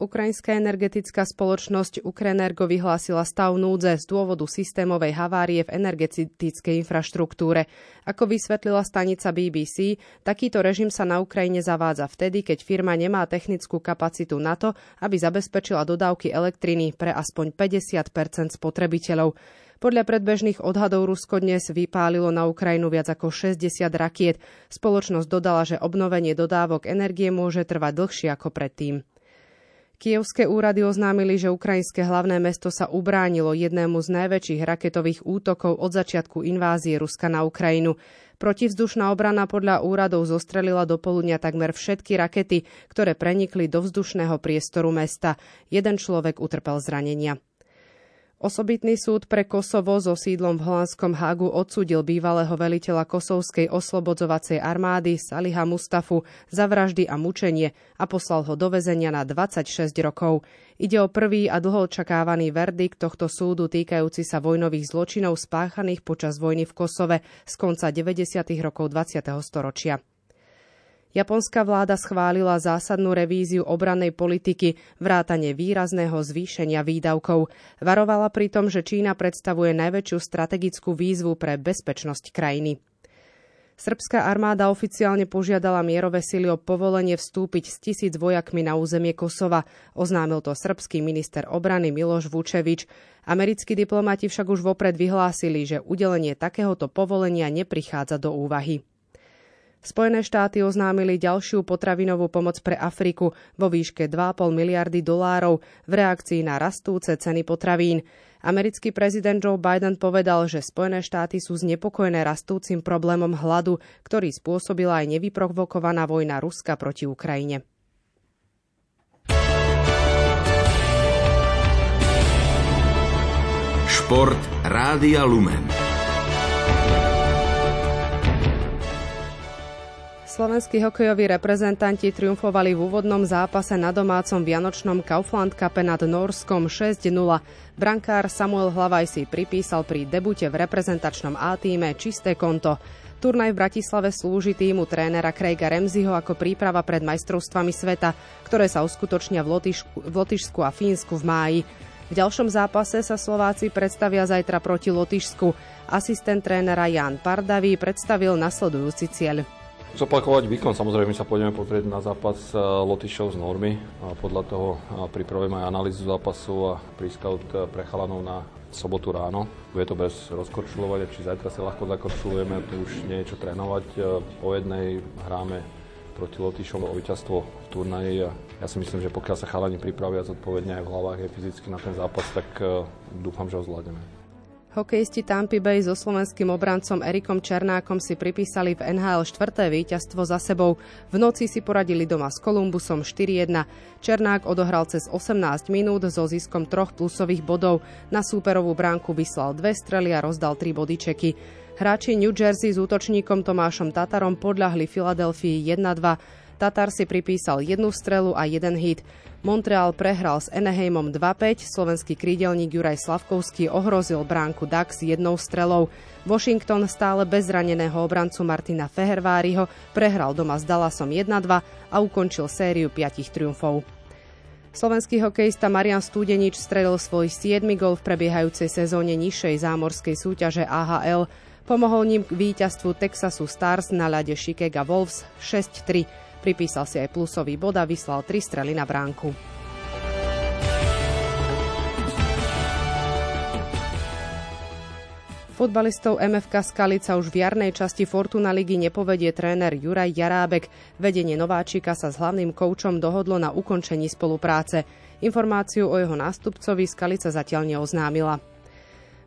Ukrajinská 0.00 0.56
energetická 0.56 1.28
spoločnosť 1.28 2.08
Ukrenergo 2.08 2.64
vyhlásila 2.64 3.20
stav 3.28 3.52
núdze 3.60 4.00
z 4.00 4.08
dôvodu 4.08 4.48
systémovej 4.48 5.12
havárie 5.12 5.60
v 5.60 5.76
energetickej 5.76 6.80
infraštruktúre. 6.80 7.68
Ako 8.08 8.24
vysvetlila 8.24 8.80
stanica 8.80 9.28
BBC, 9.28 10.00
takýto 10.24 10.64
režim 10.64 10.88
sa 10.88 11.04
na 11.04 11.20
Ukrajine 11.20 11.60
zavádza 11.60 12.08
vtedy, 12.08 12.40
keď 12.40 12.64
firma 12.64 12.96
nemá 12.96 13.28
technickú 13.28 13.76
kapacitu 13.76 14.40
na 14.40 14.56
to, 14.56 14.72
aby 15.04 15.20
zabezpečila 15.20 15.84
dodávky 15.84 16.32
elektriny 16.32 16.96
pre 16.96 17.12
aspoň 17.12 17.52
50% 17.52 18.56
spotrebiteľov. 18.56 19.36
Podľa 19.84 20.08
predbežných 20.08 20.64
odhadov 20.64 21.12
Rusko 21.12 21.44
dnes 21.44 21.68
vypálilo 21.68 22.32
na 22.32 22.48
Ukrajinu 22.48 22.88
viac 22.88 23.12
ako 23.12 23.28
60 23.28 23.60
rakiet. 23.92 24.40
Spoločnosť 24.72 25.28
dodala, 25.28 25.68
že 25.68 25.76
obnovenie 25.76 26.32
dodávok 26.32 26.88
energie 26.88 27.28
môže 27.28 27.68
trvať 27.68 27.92
dlhšie 28.00 28.28
ako 28.32 28.48
predtým. 28.48 29.04
Kievské 30.00 30.48
úrady 30.48 30.80
oznámili, 30.80 31.36
že 31.36 31.52
ukrajinské 31.52 32.00
hlavné 32.08 32.40
mesto 32.40 32.72
sa 32.72 32.88
ubránilo 32.88 33.52
jednému 33.52 34.00
z 34.00 34.08
najväčších 34.08 34.64
raketových 34.64 35.28
útokov 35.28 35.76
od 35.76 35.92
začiatku 35.92 36.40
invázie 36.40 36.96
Ruska 36.96 37.28
na 37.28 37.44
Ukrajinu. 37.44 38.00
Protivzdušná 38.40 39.12
obrana 39.12 39.44
podľa 39.44 39.84
úradov 39.84 40.24
zostrelila 40.24 40.88
do 40.88 40.96
poludnia 40.96 41.36
takmer 41.36 41.76
všetky 41.76 42.16
rakety, 42.16 42.64
ktoré 42.88 43.12
prenikli 43.12 43.68
do 43.68 43.84
vzdušného 43.84 44.40
priestoru 44.40 44.88
mesta. 44.88 45.36
Jeden 45.68 46.00
človek 46.00 46.40
utrpel 46.40 46.80
zranenia. 46.80 47.36
Osobitný 48.40 48.96
súd 48.96 49.28
pre 49.28 49.44
Kosovo 49.44 50.00
so 50.00 50.16
sídlom 50.16 50.56
v 50.56 50.64
holandskom 50.64 51.12
Hagu 51.12 51.44
odsudil 51.44 52.00
bývalého 52.00 52.56
veliteľa 52.56 53.04
kosovskej 53.04 53.68
oslobodzovacej 53.68 54.56
armády 54.56 55.20
Saliha 55.20 55.68
Mustafu 55.68 56.24
za 56.48 56.64
vraždy 56.64 57.04
a 57.04 57.20
mučenie 57.20 57.76
a 58.00 58.08
poslal 58.08 58.48
ho 58.48 58.56
do 58.56 58.72
väzenia 58.72 59.12
na 59.12 59.28
26 59.28 59.92
rokov. 60.00 60.40
Ide 60.80 61.04
o 61.04 61.12
prvý 61.12 61.52
a 61.52 61.60
dlho 61.60 61.84
očakávaný 61.84 62.48
verdikt 62.48 63.04
tohto 63.04 63.28
súdu 63.28 63.68
týkajúci 63.68 64.24
sa 64.24 64.40
vojnových 64.40 64.88
zločinov 64.88 65.36
spáchaných 65.36 66.00
počas 66.00 66.40
vojny 66.40 66.64
v 66.64 66.72
Kosove 66.72 67.20
z 67.44 67.54
konca 67.60 67.92
90. 67.92 68.40
rokov 68.64 68.88
20. 68.88 69.20
storočia. 69.44 70.00
Japonská 71.10 71.66
vláda 71.66 71.98
schválila 71.98 72.54
zásadnú 72.62 73.10
revíziu 73.10 73.66
obrannej 73.66 74.14
politiky, 74.14 74.78
vrátane 75.02 75.58
výrazného 75.58 76.14
zvýšenia 76.22 76.86
výdavkov. 76.86 77.50
Varovala 77.82 78.30
pritom, 78.30 78.70
že 78.70 78.86
Čína 78.86 79.18
predstavuje 79.18 79.74
najväčšiu 79.74 80.18
strategickú 80.22 80.94
výzvu 80.94 81.34
pre 81.34 81.58
bezpečnosť 81.58 82.30
krajiny. 82.30 82.78
Srbská 83.80 84.28
armáda 84.28 84.68
oficiálne 84.68 85.24
požiadala 85.24 85.80
mierové 85.80 86.20
sily 86.20 86.52
o 86.52 86.60
povolenie 86.60 87.16
vstúpiť 87.16 87.64
s 87.64 87.80
tisíc 87.80 88.12
vojakmi 88.20 88.60
na 88.60 88.76
územie 88.76 89.16
Kosova. 89.16 89.64
Oznámil 89.96 90.44
to 90.44 90.52
srbský 90.52 91.00
minister 91.00 91.48
obrany 91.48 91.88
Miloš 91.88 92.28
Vučevič. 92.28 92.84
Americkí 93.24 93.72
diplomati 93.72 94.28
však 94.28 94.52
už 94.52 94.60
vopred 94.60 95.00
vyhlásili, 95.00 95.64
že 95.64 95.80
udelenie 95.80 96.36
takéhoto 96.36 96.92
povolenia 96.92 97.48
neprichádza 97.48 98.20
do 98.20 98.36
úvahy. 98.36 98.84
Spojené 99.80 100.20
štáty 100.20 100.60
oznámili 100.60 101.16
ďalšiu 101.16 101.64
potravinovú 101.64 102.28
pomoc 102.28 102.60
pre 102.60 102.76
Afriku 102.76 103.32
vo 103.56 103.66
výške 103.72 104.12
2,5 104.12 104.52
miliardy 104.52 105.00
dolárov 105.00 105.64
v 105.88 105.92
reakcii 105.96 106.44
na 106.44 106.60
rastúce 106.60 107.16
ceny 107.16 107.48
potravín. 107.48 108.04
Americký 108.44 108.92
prezident 108.92 109.40
Joe 109.40 109.56
Biden 109.56 109.96
povedal, 109.96 110.48
že 110.48 110.64
Spojené 110.64 111.00
štáty 111.00 111.40
sú 111.40 111.56
znepokojené 111.56 112.24
rastúcim 112.24 112.84
problémom 112.84 113.32
hladu, 113.36 113.80
ktorý 114.04 114.28
spôsobila 114.32 115.00
aj 115.00 115.16
nevyprovokovaná 115.16 116.04
vojna 116.04 116.40
Ruska 116.44 116.76
proti 116.76 117.08
Ukrajine. 117.08 117.64
Šport 123.88 124.40
Rádia 124.64 125.24
Lumen. 125.24 125.64
Slovenskí 130.30 130.78
hokejoví 130.78 131.26
reprezentanti 131.26 132.14
triumfovali 132.14 132.70
v 132.70 132.86
úvodnom 132.86 133.26
zápase 133.26 133.74
na 133.74 133.90
domácom 133.90 134.38
Vianočnom 134.46 135.02
Kaufland 135.02 135.58
Cupe 135.58 135.82
nad 135.82 135.98
Norskom 136.06 136.70
6-0. 136.70 137.10
Brankár 137.74 138.30
Samuel 138.30 138.70
Hlavaj 138.70 139.10
si 139.10 139.26
pripísal 139.26 139.82
pri 139.82 140.06
debute 140.06 140.46
v 140.46 140.54
reprezentačnom 140.62 141.34
A-tíme 141.34 141.98
čisté 141.98 142.38
konto. 142.38 142.78
Turnaj 143.18 143.50
v 143.50 143.58
Bratislave 143.58 144.14
slúži 144.14 144.54
týmu 144.54 144.86
trénera 144.86 145.34
Craiga 145.34 145.66
Remziho 145.66 146.14
ako 146.14 146.38
príprava 146.38 146.86
pred 146.86 147.02
majstrovstvami 147.02 147.74
sveta, 147.74 148.14
ktoré 148.46 148.70
sa 148.70 148.86
uskutočnia 148.86 149.42
v, 149.42 149.50
Lotyšku, 149.50 149.98
v 149.98 150.14
Lotyšsku 150.14 150.62
a 150.62 150.70
Fínsku 150.70 151.18
v 151.18 151.26
máji. 151.26 151.60
V 152.06 152.14
ďalšom 152.14 152.46
zápase 152.46 153.02
sa 153.02 153.18
Slováci 153.18 153.66
predstavia 153.74 154.22
zajtra 154.30 154.62
proti 154.62 154.94
Lotyšsku. 154.94 155.50
Asistent 155.90 156.46
trénera 156.46 156.86
Jan 156.86 157.18
Pardavý 157.18 157.74
predstavil 157.74 158.38
nasledujúci 158.38 159.10
cieľ. 159.10 159.42
Zopakovať 159.90 160.46
výkon, 160.46 160.70
samozrejme 160.70 161.10
sa 161.10 161.26
pôjdeme 161.26 161.50
pozrieť 161.50 161.82
na 161.90 161.98
zápas 161.98 162.38
eh, 162.54 162.62
Lotyšov 162.62 163.34
z 163.34 163.42
Normy 163.42 163.74
podľa 164.22 164.46
toho 164.46 164.68
eh, 164.78 165.10
pripravujeme 165.10 165.58
aj 165.58 165.66
analýzu 165.66 166.06
zápasu 166.06 166.78
a 166.78 166.82
prískaut 166.94 167.42
eh, 167.50 167.66
pre 167.66 167.82
chalanov 167.82 168.22
na 168.22 168.46
sobotu 168.70 169.10
ráno. 169.10 169.50
Bude 169.74 169.90
to 169.90 169.98
bez 169.98 170.30
rozkorčulovania, 170.30 171.10
či 171.10 171.26
zajtra 171.26 171.50
sa 171.50 171.66
ľahko 171.66 171.90
zakorčulujeme, 171.90 172.62
to 172.70 172.86
už 172.86 173.10
nie 173.10 173.18
je 173.26 173.34
čo 173.34 173.36
trénovať. 173.42 173.86
Po 174.38 174.54
jednej 174.54 175.02
hráme 175.26 175.58
proti 176.14 176.38
Lotyšom 176.38 176.86
o 176.86 176.94
víťazstvo 176.94 177.36
v 177.42 177.66
turnaji 177.74 178.14
a 178.26 178.30
ja 178.62 178.66
si 178.70 178.78
myslím, 178.78 179.02
že 179.02 179.10
pokiaľ 179.10 179.36
sa 179.42 179.50
chalani 179.50 179.82
pripravia 179.82 180.22
zodpovedne 180.22 180.78
aj 180.78 180.84
v 180.86 180.92
hlavách, 180.94 181.18
aj 181.26 181.34
fyzicky 181.34 181.66
na 181.66 181.82
ten 181.82 181.98
zápas, 181.98 182.22
tak 182.30 182.46
dúfam, 183.18 183.50
že 183.50 183.58
ho 183.58 183.66
zvládneme. 183.66 184.19
Hokejisti 184.70 185.26
Tampa 185.26 185.58
Bay 185.58 185.82
so 185.82 185.98
slovenským 185.98 186.46
obrancom 186.46 187.02
Erikom 187.02 187.42
Černákom 187.42 187.98
si 187.98 188.14
pripísali 188.14 188.78
v 188.78 188.94
NHL 188.94 189.26
štvrté 189.26 189.66
víťazstvo 189.66 190.22
za 190.22 190.38
sebou. 190.38 190.78
V 191.10 191.18
noci 191.18 191.50
si 191.50 191.58
poradili 191.58 192.06
doma 192.06 192.30
s 192.30 192.38
Kolumbusom 192.38 193.02
4-1. 193.02 193.50
Černák 193.98 194.46
odohral 194.46 194.86
cez 194.86 195.10
18 195.10 195.74
minút 195.74 196.06
so 196.06 196.22
ziskom 196.30 196.70
troch 196.70 196.94
plusových 196.94 197.42
bodov. 197.42 197.82
Na 198.14 198.22
súperovú 198.22 198.70
bránku 198.78 199.10
vyslal 199.10 199.58
dve 199.58 199.74
strely 199.74 200.14
a 200.14 200.22
rozdal 200.22 200.54
tri 200.54 200.70
bodyčeky. 200.70 201.34
Hráči 201.74 202.14
New 202.14 202.30
Jersey 202.30 202.70
s 202.70 202.78
útočníkom 202.78 203.42
Tomášom 203.42 203.90
Tatarom 203.90 204.38
podľahli 204.38 204.86
Filadelfii 204.86 205.66
1-2. 205.66 206.39
Tatar 206.60 206.92
si 206.92 207.08
pripísal 207.08 207.64
jednu 207.64 207.88
strelu 207.88 208.36
a 208.36 208.44
jeden 208.44 208.76
hit. 208.76 209.00
Montreal 209.40 209.96
prehral 209.96 210.44
s 210.44 210.52
Eneheimom 210.52 211.08
2-5, 211.08 211.64
slovenský 211.64 212.12
krídelník 212.12 212.76
Juraj 212.76 213.00
Slavkovský 213.00 213.72
ohrozil 213.72 214.20
bránku 214.28 214.68
Dax 214.68 215.00
jednou 215.00 215.40
strelou. 215.40 215.88
Washington 216.28 216.84
stále 216.84 217.24
bez 217.24 217.48
zraneného 217.48 217.96
obrancu 218.04 218.44
Martina 218.44 218.92
Feherváriho 218.92 219.72
prehral 219.96 220.36
doma 220.36 220.60
s 220.60 220.68
Dallasom 220.68 221.08
1-2 221.08 221.64
a 221.88 221.96
ukončil 221.96 222.44
sériu 222.52 222.92
piatich 222.92 223.32
triumfov. 223.32 223.80
Slovenský 224.76 225.16
hokejista 225.24 225.72
Marian 225.72 226.04
Studenič 226.04 226.60
strelil 226.60 227.00
svoj 227.00 227.32
7. 227.32 227.64
gol 227.80 227.96
v 227.96 228.04
prebiehajúcej 228.04 228.68
sezóne 228.68 229.16
nižšej 229.16 229.64
zámorskej 229.64 230.12
súťaže 230.12 230.68
AHL. 230.68 231.24
Pomohol 231.64 232.04
ním 232.04 232.22
k 232.28 232.36
víťazstvu 232.36 232.92
Texasu 233.00 233.48
Stars 233.48 233.88
na 233.88 234.12
ľade 234.12 234.36
Chicago 234.36 234.84
Wolves 234.84 235.24
6-3. 235.40 236.28
Pripísal 236.40 236.88
si 236.88 236.96
aj 236.96 237.12
plusový 237.12 237.60
bod 237.60 237.76
a 237.76 237.84
vyslal 237.84 238.24
tri 238.24 238.40
strely 238.40 238.72
na 238.72 238.88
bránku. 238.88 239.50
Futbalistov 245.60 246.16
MFK 246.24 246.64
Skalica 246.64 247.20
už 247.20 247.28
v 247.28 247.44
jarnej 247.44 247.76
časti 247.76 248.08
Fortuna 248.08 248.48
ligy 248.48 248.80
nepovedie 248.80 249.28
tréner 249.36 249.76
Juraj 249.76 250.16
Jarábek. 250.16 250.72
Vedenie 250.96 251.36
Nováčika 251.36 251.92
sa 251.92 252.08
s 252.08 252.16
hlavným 252.16 252.56
koučom 252.56 252.96
dohodlo 252.96 253.36
na 253.36 253.52
ukončení 253.52 254.08
spolupráce. 254.08 254.88
Informáciu 255.20 255.92
o 255.92 256.00
jeho 256.00 256.16
nástupcovi 256.16 256.88
Skalica 256.88 257.28
zatiaľ 257.28 257.76
neoznámila. 257.76 258.40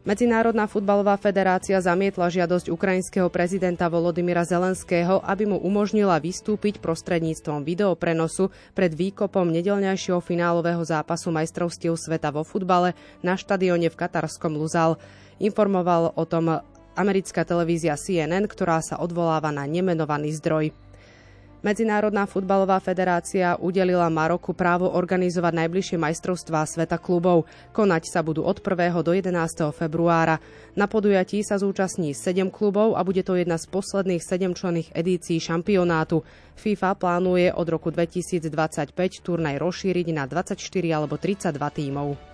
Medzinárodná 0.04 0.68
futbalová 0.68 1.16
federácia 1.16 1.80
zamietla 1.80 2.28
žiadosť 2.28 2.68
ukrajinského 2.68 3.32
prezidenta 3.32 3.88
Volodymyra 3.88 4.44
Zelenského, 4.44 5.24
aby 5.24 5.48
mu 5.48 5.56
umožnila 5.64 6.20
vystúpiť 6.20 6.84
prostredníctvom 6.84 7.64
videoprenosu 7.64 8.52
pred 8.76 8.92
výkopom 8.92 9.48
nedelňajšieho 9.48 10.20
finálového 10.20 10.84
zápasu 10.84 11.32
majstrovstiev 11.32 11.96
sveta 11.96 12.36
vo 12.36 12.44
futbale 12.44 13.00
na 13.24 13.40
štadióne 13.40 13.88
v 13.88 13.96
katarskom 13.96 14.60
Luzal. 14.60 15.00
Informoval 15.40 16.12
o 16.20 16.24
tom 16.28 16.52
americká 17.00 17.48
televízia 17.48 17.96
CNN, 17.96 18.44
ktorá 18.52 18.84
sa 18.84 19.00
odvoláva 19.00 19.56
na 19.56 19.64
nemenovaný 19.64 20.36
zdroj. 20.36 20.76
Medzinárodná 21.64 22.28
futbalová 22.28 22.76
federácia 22.84 23.56
udelila 23.56 24.12
Maroku 24.12 24.52
právo 24.52 24.92
organizovať 24.92 25.64
najbližšie 25.64 25.96
majstrovstvá 25.96 26.68
sveta 26.68 27.00
klubov. 27.00 27.48
Konať 27.72 28.04
sa 28.12 28.20
budú 28.20 28.44
od 28.44 28.60
1. 28.60 29.00
do 29.00 29.16
11. 29.16 29.72
februára. 29.72 30.44
Na 30.76 30.92
podujatí 30.92 31.40
sa 31.40 31.56
zúčastní 31.56 32.12
7 32.12 32.52
klubov 32.52 33.00
a 33.00 33.08
bude 33.08 33.24
to 33.24 33.40
jedna 33.40 33.56
z 33.56 33.72
posledných 33.72 34.20
7 34.20 34.52
členných 34.60 34.92
edícií 34.92 35.40
šampionátu. 35.40 36.28
FIFA 36.60 37.00
plánuje 37.00 37.56
od 37.56 37.68
roku 37.72 37.96
2025 37.96 38.92
turnaj 39.24 39.56
rozšíriť 39.56 40.08
na 40.12 40.28
24 40.28 40.60
alebo 40.92 41.16
32 41.16 41.48
tímov. 41.80 42.33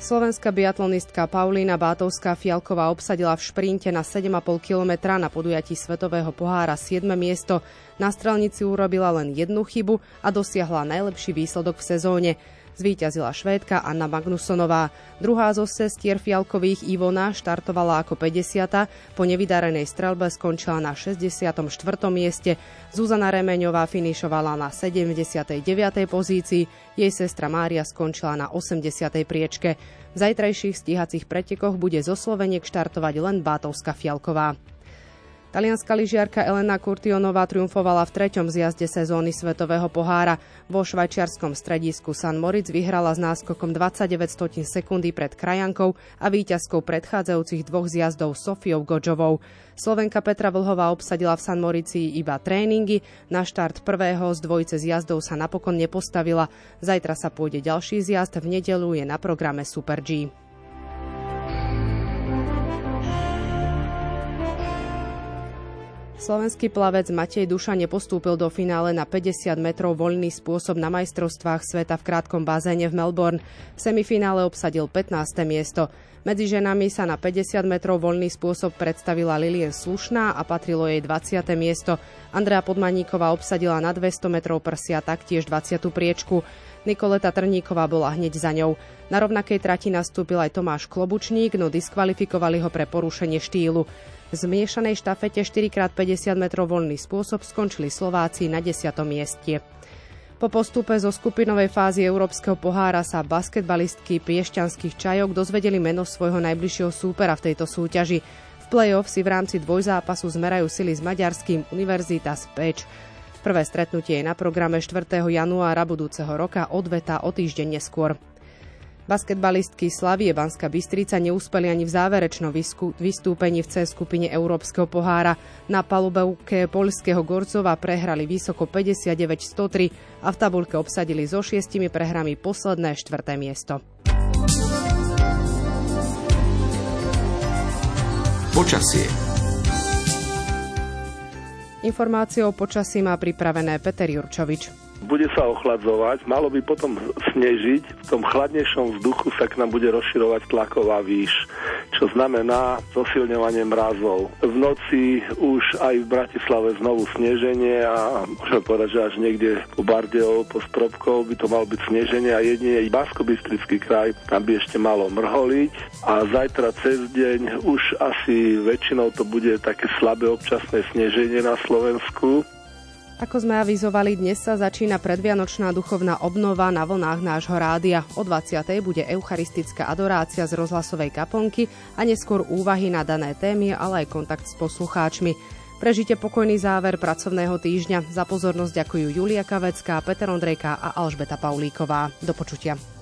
Slovenská 0.00 0.48
biatlonistka 0.48 1.28
Paulína 1.28 1.76
Bátovská 1.76 2.32
Fialková 2.32 2.88
obsadila 2.88 3.36
v 3.36 3.44
šprinte 3.44 3.92
na 3.92 4.00
7,5 4.00 4.32
kilometra 4.64 5.20
na 5.20 5.28
podujatí 5.28 5.76
Svetového 5.76 6.32
pohára 6.32 6.72
7. 6.72 7.04
miesto. 7.20 7.60
Na 8.00 8.08
strelnici 8.08 8.64
urobila 8.64 9.12
len 9.20 9.36
jednu 9.36 9.60
chybu 9.60 10.00
a 10.24 10.32
dosiahla 10.32 10.88
najlepší 10.88 11.36
výsledok 11.36 11.76
v 11.76 11.84
sezóne. 11.84 12.30
Zvíťazila 12.78 13.34
Švédka 13.34 13.82
Anna 13.82 14.06
Magnusonová. 14.06 14.88
Druhá 15.18 15.50
zo 15.52 15.66
sestier 15.68 16.16
Fialkových 16.16 16.86
Ivona 16.86 17.34
štartovala 17.34 18.06
ako 18.06 18.16
50. 18.16 19.16
Po 19.18 19.22
nevydarenej 19.26 19.84
strelbe 19.84 20.30
skončila 20.30 20.78
na 20.78 20.96
64. 20.96 21.60
mieste. 22.08 22.56
Zuzana 22.94 23.28
Remeňová 23.28 23.84
finišovala 23.84 24.56
na 24.56 24.72
79. 24.72 25.60
pozícii. 26.08 26.64
Jej 26.96 27.12
sestra 27.12 27.50
Mária 27.52 27.82
skončila 27.82 28.38
na 28.38 28.46
80. 28.48 28.86
priečke. 29.28 29.76
V 30.10 30.16
zajtrajších 30.18 30.74
stíhacích 30.74 31.24
pretekoch 31.28 31.78
bude 31.78 32.02
zo 32.02 32.18
Sloveniek 32.18 32.66
štartovať 32.66 33.14
len 33.22 33.36
Bátovská 33.46 33.94
Fialková. 33.94 34.58
Talianská 35.50 35.98
lyžiarka 35.98 36.46
Elena 36.46 36.78
Kurtionová 36.78 37.42
triumfovala 37.42 38.06
v 38.06 38.14
treťom 38.14 38.46
zjazde 38.46 38.86
sezóny 38.86 39.34
Svetového 39.34 39.90
pohára. 39.90 40.38
Vo 40.70 40.86
švajčiarskom 40.86 41.58
stredisku 41.58 42.14
San 42.14 42.38
Moritz 42.38 42.70
vyhrala 42.70 43.10
s 43.10 43.18
náskokom 43.18 43.74
29 43.74 44.30
stotín 44.30 44.62
sekundy 44.62 45.10
pred 45.10 45.34
krajankou 45.34 45.98
a 46.22 46.30
víťazkou 46.30 46.86
predchádzajúcich 46.86 47.66
dvoch 47.66 47.90
zjazdov 47.90 48.38
Sofiou 48.38 48.86
Godžovou. 48.86 49.42
Slovenka 49.74 50.22
Petra 50.22 50.54
Vlhová 50.54 50.94
obsadila 50.94 51.34
v 51.34 51.42
San 51.42 51.58
Morici 51.58 52.14
iba 52.14 52.38
tréningy. 52.38 53.02
Na 53.26 53.42
štart 53.42 53.82
prvého 53.82 54.30
z 54.30 54.46
dvojice 54.46 54.78
zjazdov 54.78 55.18
sa 55.18 55.34
napokon 55.34 55.74
nepostavila. 55.74 56.46
Zajtra 56.78 57.18
sa 57.18 57.26
pôjde 57.26 57.58
ďalší 57.58 57.98
zjazd, 58.06 58.38
v 58.38 58.54
nedelu 58.62 59.02
je 59.02 59.02
na 59.02 59.18
programe 59.18 59.66
Super 59.66 59.98
G. 59.98 60.30
Slovenský 66.20 66.68
plavec 66.68 67.08
Matej 67.08 67.48
Duša 67.48 67.72
nepostúpil 67.72 68.36
do 68.36 68.52
finále 68.52 68.92
na 68.92 69.08
50 69.08 69.56
metrov 69.56 69.96
voľný 69.96 70.28
spôsob 70.28 70.76
na 70.76 70.92
majstrovstvách 70.92 71.64
sveta 71.64 71.96
v 71.96 72.04
krátkom 72.04 72.44
bazéne 72.44 72.92
v 72.92 72.92
Melbourne. 72.92 73.40
V 73.72 73.80
semifinále 73.80 74.44
obsadil 74.44 74.84
15. 74.84 75.16
miesto. 75.48 75.88
Medzi 76.28 76.44
ženami 76.44 76.92
sa 76.92 77.08
na 77.08 77.16
50 77.16 77.64
metrov 77.64 78.04
voľný 78.04 78.28
spôsob 78.28 78.76
predstavila 78.76 79.40
Lilien 79.40 79.72
Slušná 79.72 80.36
a 80.36 80.44
patrilo 80.44 80.84
jej 80.84 81.00
20. 81.00 81.40
miesto. 81.56 81.96
Andrea 82.36 82.60
Podmaníková 82.60 83.32
obsadila 83.32 83.80
na 83.80 83.96
200 83.96 84.28
metrov 84.28 84.60
prsia 84.60 85.00
taktiež 85.00 85.48
20. 85.48 85.88
priečku. 85.88 86.44
Nikoleta 86.84 87.32
Trníková 87.32 87.88
bola 87.88 88.12
hneď 88.12 88.36
za 88.36 88.52
ňou. 88.52 88.76
Na 89.08 89.24
rovnakej 89.24 89.56
trati 89.56 89.88
nastúpil 89.88 90.36
aj 90.36 90.52
Tomáš 90.52 90.84
Klobučník, 90.84 91.56
no 91.56 91.72
diskvalifikovali 91.72 92.60
ho 92.60 92.68
pre 92.68 92.84
porušenie 92.84 93.40
štýlu. 93.40 93.88
V 94.30 94.38
zmiešanej 94.38 94.94
štafete 94.94 95.42
4x50 95.42 96.38
metrov 96.38 96.70
voľný 96.70 96.94
spôsob 96.94 97.42
skončili 97.42 97.90
Slováci 97.90 98.46
na 98.46 98.62
10. 98.62 98.94
mieste. 99.02 99.58
Po 100.38 100.46
postupe 100.46 100.94
zo 101.02 101.10
skupinovej 101.10 101.66
fázy 101.66 102.06
Európskeho 102.06 102.54
pohára 102.54 103.02
sa 103.02 103.26
basketbalistky 103.26 104.22
piešťanských 104.22 104.94
čajok 104.94 105.34
dozvedeli 105.34 105.82
meno 105.82 106.06
svojho 106.06 106.38
najbližšieho 106.38 106.94
súpera 106.94 107.34
v 107.34 107.50
tejto 107.50 107.66
súťaži. 107.66 108.22
V 108.62 108.66
play-off 108.70 109.10
si 109.10 109.26
v 109.26 109.34
rámci 109.34 109.58
dvojzápasu 109.58 110.30
zmerajú 110.30 110.70
sily 110.70 110.94
s 110.94 111.02
maďarským 111.02 111.66
Univerzitas 111.74 112.46
Peč. 112.54 112.86
Prvé 113.42 113.66
stretnutie 113.66 114.22
je 114.22 114.24
na 114.24 114.38
programe 114.38 114.78
4. 114.78 115.26
januára 115.26 115.82
budúceho 115.82 116.30
roka, 116.38 116.70
odveta 116.70 117.18
o 117.26 117.34
týždeň 117.34 117.82
neskôr. 117.82 118.14
Basketbalistky 119.10 119.90
Slavie 119.90 120.30
Banska 120.30 120.70
Bystrica 120.70 121.18
neúspeli 121.18 121.66
ani 121.66 121.82
v 121.82 121.90
záverečnom 121.90 122.54
vystúpení 122.94 123.58
v 123.58 123.66
C 123.66 123.82
skupine 123.82 124.30
Európskeho 124.30 124.86
pohára. 124.86 125.34
Na 125.66 125.82
palubevke 125.82 126.70
poľského 126.70 127.18
Gorcova 127.26 127.74
prehrali 127.74 128.30
vysoko 128.30 128.70
59-103 128.70 130.22
a 130.22 130.30
v 130.30 130.36
tabulke 130.38 130.78
obsadili 130.78 131.26
so 131.26 131.42
šiestimi 131.42 131.90
prehrami 131.90 132.38
posledné 132.38 132.94
štvrté 132.94 133.34
miesto. 133.34 133.82
Počasie 138.54 139.10
Informácie 141.82 142.46
o 142.46 142.54
počasí 142.54 143.02
má 143.02 143.18
pripravené 143.18 143.82
Peter 143.82 144.06
Jurčovič 144.06 144.89
bude 145.04 145.26
sa 145.32 145.48
ochladzovať, 145.48 146.28
malo 146.28 146.52
by 146.52 146.60
potom 146.60 147.00
snežiť, 147.32 147.82
v 147.82 148.04
tom 148.08 148.22
chladnejšom 148.24 149.00
vzduchu 149.00 149.32
sa 149.40 149.48
k 149.48 149.56
nám 149.56 149.72
bude 149.72 149.88
rozširovať 149.88 150.46
tlaková 150.52 151.00
výš, 151.00 151.32
čo 151.96 152.06
znamená 152.12 152.78
zosilňovanie 152.92 153.64
mrazov. 153.64 154.28
V 154.44 154.54
noci 154.54 155.24
už 155.40 155.62
aj 155.80 155.94
v 156.04 156.10
Bratislave 156.10 156.76
znovu 156.78 157.08
sneženie 157.16 157.82
a 157.84 158.24
môžeme 158.28 158.62
povedať, 158.62 158.88
že 158.92 159.00
až 159.00 159.14
niekde 159.16 159.50
po 159.72 159.82
Bardejov, 159.82 160.48
po 160.52 160.60
Stropkov 160.68 161.28
by 161.28 161.34
to 161.38 161.46
malo 161.48 161.64
byť 161.64 161.80
sneženie 161.88 162.32
a 162.36 162.44
jedine 162.44 162.84
basko 162.90 163.22
kraj, 163.80 164.12
tam 164.28 164.42
by 164.44 164.58
ešte 164.58 164.76
malo 164.76 165.06
mrholiť 165.08 165.72
a 166.04 166.26
zajtra 166.28 166.74
cez 166.82 166.98
deň 167.14 167.64
už 167.64 167.82
asi 168.02 168.58
väčšinou 168.60 169.14
to 169.14 169.22
bude 169.24 169.62
také 169.62 169.86
slabé 170.02 170.26
občasné 170.28 170.82
sneženie 170.92 171.40
na 171.40 171.54
Slovensku 171.64 172.44
ako 173.20 173.36
sme 173.44 173.60
avizovali, 173.60 174.16
dnes 174.16 174.40
sa 174.40 174.56
začína 174.56 174.96
predvianočná 174.96 175.76
duchovná 175.76 176.24
obnova 176.24 176.72
na 176.72 176.88
vlnách 176.88 177.20
nášho 177.20 177.52
rádia. 177.52 178.00
O 178.16 178.24
20. 178.24 178.64
bude 178.80 179.04
eucharistická 179.04 179.92
adorácia 179.92 180.48
z 180.48 180.56
rozhlasovej 180.56 181.12
kaponky 181.12 181.68
a 182.00 182.08
neskôr 182.08 182.48
úvahy 182.48 182.88
na 182.88 183.04
dané 183.04 183.36
témy, 183.36 183.76
ale 183.76 184.02
aj 184.02 184.06
kontakt 184.08 184.48
s 184.48 184.56
poslucháčmi. 184.56 185.36
Prežite 185.76 186.16
pokojný 186.16 186.56
záver 186.56 186.96
pracovného 186.96 187.60
týždňa. 187.60 188.08
Za 188.08 188.24
pozornosť 188.24 188.72
ďakujú 188.84 189.12
Julia 189.12 189.44
Kavecká, 189.44 190.00
Peter 190.00 190.32
Ondrejka 190.32 190.80
a 190.80 190.96
Alžbeta 190.96 191.36
Paulíková. 191.36 192.08
Do 192.24 192.32
počutia. 192.32 192.99